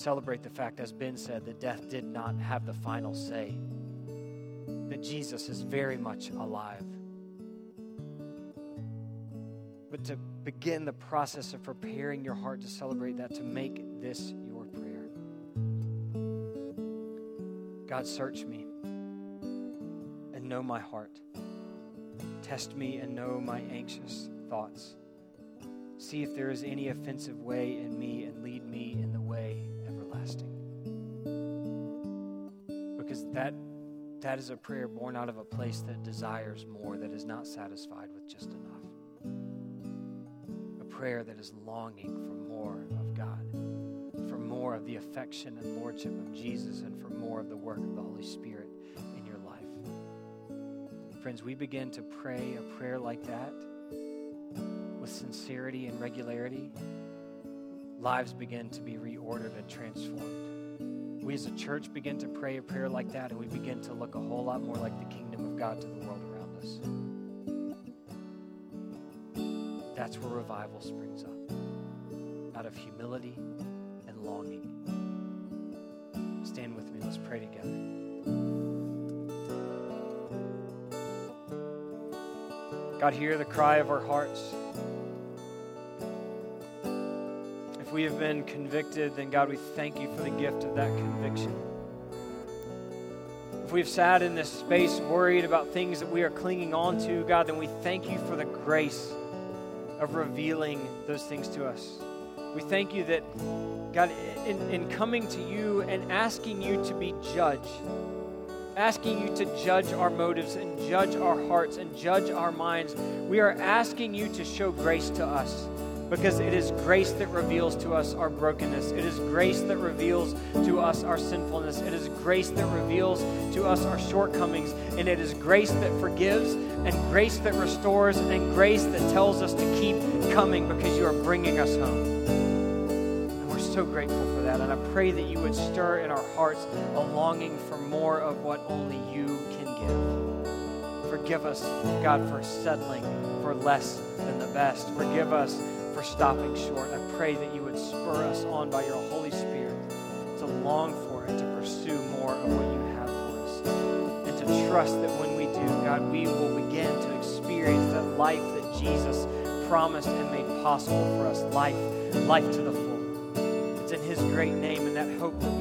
Celebrate 0.00 0.42
the 0.42 0.48
fact, 0.48 0.80
as 0.80 0.92
Ben 0.92 1.14
said, 1.14 1.44
that 1.44 1.60
death 1.60 1.90
did 1.90 2.04
not 2.04 2.34
have 2.36 2.64
the 2.64 2.72
final 2.72 3.14
say, 3.14 3.54
that 4.88 5.02
Jesus 5.02 5.50
is 5.50 5.60
very 5.60 5.98
much 5.98 6.30
alive. 6.30 6.86
But 9.90 10.02
to 10.04 10.16
begin 10.16 10.86
the 10.86 10.94
process 10.94 11.52
of 11.52 11.62
preparing 11.62 12.24
your 12.24 12.32
heart 12.32 12.62
to 12.62 12.66
celebrate 12.66 13.18
that, 13.18 13.34
to 13.34 13.42
make 13.42 14.00
this 14.00 14.32
your 14.48 14.64
prayer 14.64 15.10
God, 17.86 18.06
search 18.06 18.46
me 18.46 18.64
and 20.32 20.44
know 20.44 20.62
my 20.62 20.80
heart. 20.80 21.20
Test 22.40 22.74
me 22.74 22.96
and 22.96 23.14
know 23.14 23.38
my 23.38 23.60
anxious 23.70 24.30
thoughts. 24.48 24.96
See 25.98 26.22
if 26.22 26.34
there 26.34 26.48
is 26.48 26.62
any 26.62 26.88
offensive 26.88 27.42
way 27.42 27.76
in 27.76 27.98
me 27.98 28.24
and 28.24 28.42
lead 28.42 28.64
me 28.64 28.96
in 28.98 29.12
the 29.12 29.19
that, 33.32 33.54
that 34.20 34.38
is 34.38 34.50
a 34.50 34.56
prayer 34.56 34.88
born 34.88 35.16
out 35.16 35.28
of 35.28 35.38
a 35.38 35.44
place 35.44 35.82
that 35.86 36.02
desires 36.02 36.66
more, 36.66 36.96
that 36.96 37.12
is 37.12 37.24
not 37.24 37.46
satisfied 37.46 38.08
with 38.12 38.28
just 38.28 38.50
enough. 38.50 38.82
A 40.80 40.84
prayer 40.84 41.22
that 41.22 41.38
is 41.38 41.52
longing 41.64 42.14
for 42.26 42.34
more 42.34 42.86
of 42.98 43.14
God 43.14 43.46
for 44.28 44.38
more 44.38 44.74
of 44.74 44.84
the 44.86 44.96
affection 44.96 45.58
and 45.58 45.76
lordship 45.80 46.12
of 46.12 46.32
Jesus 46.34 46.80
and 46.80 47.00
for 47.00 47.08
more 47.08 47.40
of 47.40 47.48
the 47.48 47.56
work 47.56 47.78
of 47.78 47.94
the 47.94 48.02
Holy 48.02 48.22
Spirit 48.22 48.68
in 49.16 49.24
your 49.24 49.38
life. 49.38 49.64
Friends, 51.22 51.42
we 51.42 51.54
begin 51.54 51.90
to 51.90 52.02
pray 52.02 52.56
a 52.58 52.62
prayer 52.78 52.98
like 52.98 53.22
that 53.24 53.52
with 55.00 55.10
sincerity 55.10 55.86
and 55.86 56.00
regularity. 56.00 56.70
Lives 57.98 58.32
begin 58.32 58.68
to 58.70 58.80
be 58.80 58.94
reordered 58.94 59.56
and 59.56 59.68
transformed. 59.68 60.49
We 61.22 61.34
as 61.34 61.46
a 61.46 61.50
church 61.52 61.92
begin 61.92 62.18
to 62.18 62.28
pray 62.28 62.56
a 62.56 62.62
prayer 62.62 62.88
like 62.88 63.12
that, 63.12 63.30
and 63.30 63.38
we 63.38 63.46
begin 63.46 63.80
to 63.82 63.92
look 63.92 64.14
a 64.14 64.20
whole 64.20 64.44
lot 64.44 64.62
more 64.62 64.76
like 64.76 64.98
the 64.98 65.14
kingdom 65.14 65.44
of 65.44 65.56
God 65.58 65.80
to 65.80 65.86
the 65.86 66.00
world 66.06 66.22
around 66.32 66.56
us. 66.56 66.80
That's 69.94 70.18
where 70.18 70.32
revival 70.32 70.80
springs 70.80 71.24
up 71.24 71.30
out 72.56 72.66
of 72.66 72.74
humility 72.76 73.34
and 74.08 74.16
longing. 74.22 74.66
Stand 76.42 76.74
with 76.74 76.90
me. 76.90 77.00
Let's 77.02 77.18
pray 77.18 77.38
together. 77.40 77.68
God, 82.98 83.14
hear 83.14 83.38
the 83.38 83.44
cry 83.44 83.76
of 83.76 83.90
our 83.90 84.04
hearts. 84.04 84.52
If 87.90 87.94
we 87.94 88.04
have 88.04 88.20
been 88.20 88.44
convicted, 88.44 89.16
then 89.16 89.30
God, 89.30 89.48
we 89.48 89.56
thank 89.56 90.00
you 90.00 90.08
for 90.14 90.22
the 90.22 90.30
gift 90.30 90.62
of 90.62 90.76
that 90.76 90.96
conviction. 90.96 91.52
If 93.64 93.72
we've 93.72 93.88
sat 93.88 94.22
in 94.22 94.36
this 94.36 94.48
space 94.48 95.00
worried 95.00 95.44
about 95.44 95.66
things 95.66 95.98
that 95.98 96.08
we 96.08 96.22
are 96.22 96.30
clinging 96.30 96.72
on 96.72 97.00
to, 97.00 97.24
God, 97.24 97.48
then 97.48 97.56
we 97.58 97.66
thank 97.82 98.08
you 98.08 98.16
for 98.28 98.36
the 98.36 98.44
grace 98.44 99.12
of 99.98 100.14
revealing 100.14 100.80
those 101.08 101.24
things 101.24 101.48
to 101.48 101.66
us. 101.66 101.98
We 102.54 102.60
thank 102.60 102.94
you 102.94 103.02
that 103.06 103.24
God, 103.92 104.12
in, 104.46 104.60
in 104.70 104.88
coming 104.90 105.26
to 105.26 105.42
you 105.42 105.82
and 105.82 106.12
asking 106.12 106.62
you 106.62 106.84
to 106.84 106.94
be 106.94 107.12
judge, 107.34 107.68
asking 108.76 109.20
you 109.20 109.34
to 109.34 109.64
judge 109.64 109.92
our 109.94 110.10
motives 110.10 110.54
and 110.54 110.78
judge 110.88 111.16
our 111.16 111.44
hearts 111.48 111.76
and 111.76 111.96
judge 111.96 112.30
our 112.30 112.52
minds, 112.52 112.94
we 113.28 113.40
are 113.40 113.50
asking 113.54 114.14
you 114.14 114.28
to 114.28 114.44
show 114.44 114.70
grace 114.70 115.10
to 115.10 115.26
us 115.26 115.66
because 116.10 116.40
it 116.40 116.52
is 116.52 116.72
grace 116.82 117.12
that 117.12 117.28
reveals 117.28 117.76
to 117.76 117.94
us 117.94 118.14
our 118.14 118.28
brokenness. 118.28 118.90
It 118.90 119.04
is 119.04 119.18
grace 119.20 119.60
that 119.60 119.76
reveals 119.76 120.34
to 120.66 120.80
us 120.80 121.04
our 121.04 121.16
sinfulness. 121.16 121.80
It 121.80 121.94
is 121.94 122.08
grace 122.08 122.50
that 122.50 122.66
reveals 122.66 123.20
to 123.54 123.64
us 123.64 123.86
our 123.86 123.98
shortcomings. 123.98 124.72
And 124.98 125.08
it 125.08 125.20
is 125.20 125.34
grace 125.34 125.70
that 125.70 126.00
forgives 126.00 126.54
and 126.54 126.92
grace 127.10 127.38
that 127.38 127.54
restores 127.54 128.16
and 128.16 128.52
grace 128.54 128.82
that 128.84 129.12
tells 129.12 129.40
us 129.40 129.54
to 129.54 129.80
keep 129.80 129.96
coming 130.32 130.66
because 130.66 130.98
you 130.98 131.06
are 131.06 131.12
bringing 131.12 131.60
us 131.60 131.76
home 131.76 132.26
And 132.28 133.48
we're 133.48 133.60
so 133.60 133.84
grateful 133.84 134.34
for 134.34 134.42
that. 134.42 134.60
And 134.60 134.72
I 134.72 134.76
pray 134.92 135.12
that 135.12 135.22
you 135.22 135.38
would 135.38 135.54
stir 135.54 136.00
in 136.00 136.10
our 136.10 136.24
hearts 136.34 136.66
a 136.94 137.00
longing 137.00 137.56
for 137.68 137.78
more 137.78 138.18
of 138.18 138.42
what 138.42 138.64
only 138.68 138.96
you 139.14 139.38
can 139.58 139.66
give. 139.78 141.08
Forgive 141.08 141.46
us, 141.46 141.62
God, 142.02 142.28
for 142.28 142.42
settling 142.42 143.02
for 143.42 143.54
less 143.54 144.00
than 144.16 144.40
the 144.40 144.46
best. 144.48 144.88
Forgive 144.94 145.32
us 145.32 145.60
for 145.94 146.02
stopping 146.02 146.54
short. 146.56 146.90
I 146.90 146.98
pray 147.16 147.34
that 147.34 147.54
you 147.54 147.62
would 147.62 147.78
spur 147.78 148.24
us 148.24 148.44
on 148.44 148.70
by 148.70 148.84
your 148.84 149.02
Holy 149.08 149.30
Spirit 149.30 149.76
to 150.38 150.46
long 150.46 150.92
for 151.08 151.24
and 151.24 151.38
to 151.38 151.44
pursue 151.58 151.98
more 152.10 152.34
of 152.34 152.52
what 152.52 152.66
you 152.72 152.96
have 152.96 153.08
for 153.08 153.42
us. 153.42 154.28
And 154.28 154.38
to 154.38 154.68
trust 154.68 155.00
that 155.00 155.10
when 155.20 155.36
we 155.36 155.44
do, 155.44 155.66
God, 155.84 156.10
we 156.10 156.26
will 156.26 156.54
begin 156.66 156.86
to 156.86 157.18
experience 157.18 157.92
that 157.92 158.02
life 158.16 158.40
that 158.40 158.80
Jesus 158.80 159.26
promised 159.68 160.08
and 160.08 160.30
made 160.30 160.46
possible 160.62 161.04
for 161.16 161.26
us 161.26 161.42
life, 161.54 161.76
life 162.26 162.50
to 162.52 162.62
the 162.62 162.72
full. 162.72 163.80
It's 163.82 163.92
in 163.92 164.02
His 164.02 164.18
great 164.18 164.52
name 164.52 164.86
and 164.86 164.96
that 164.96 165.18
hope 165.18 165.38
that 165.40 165.59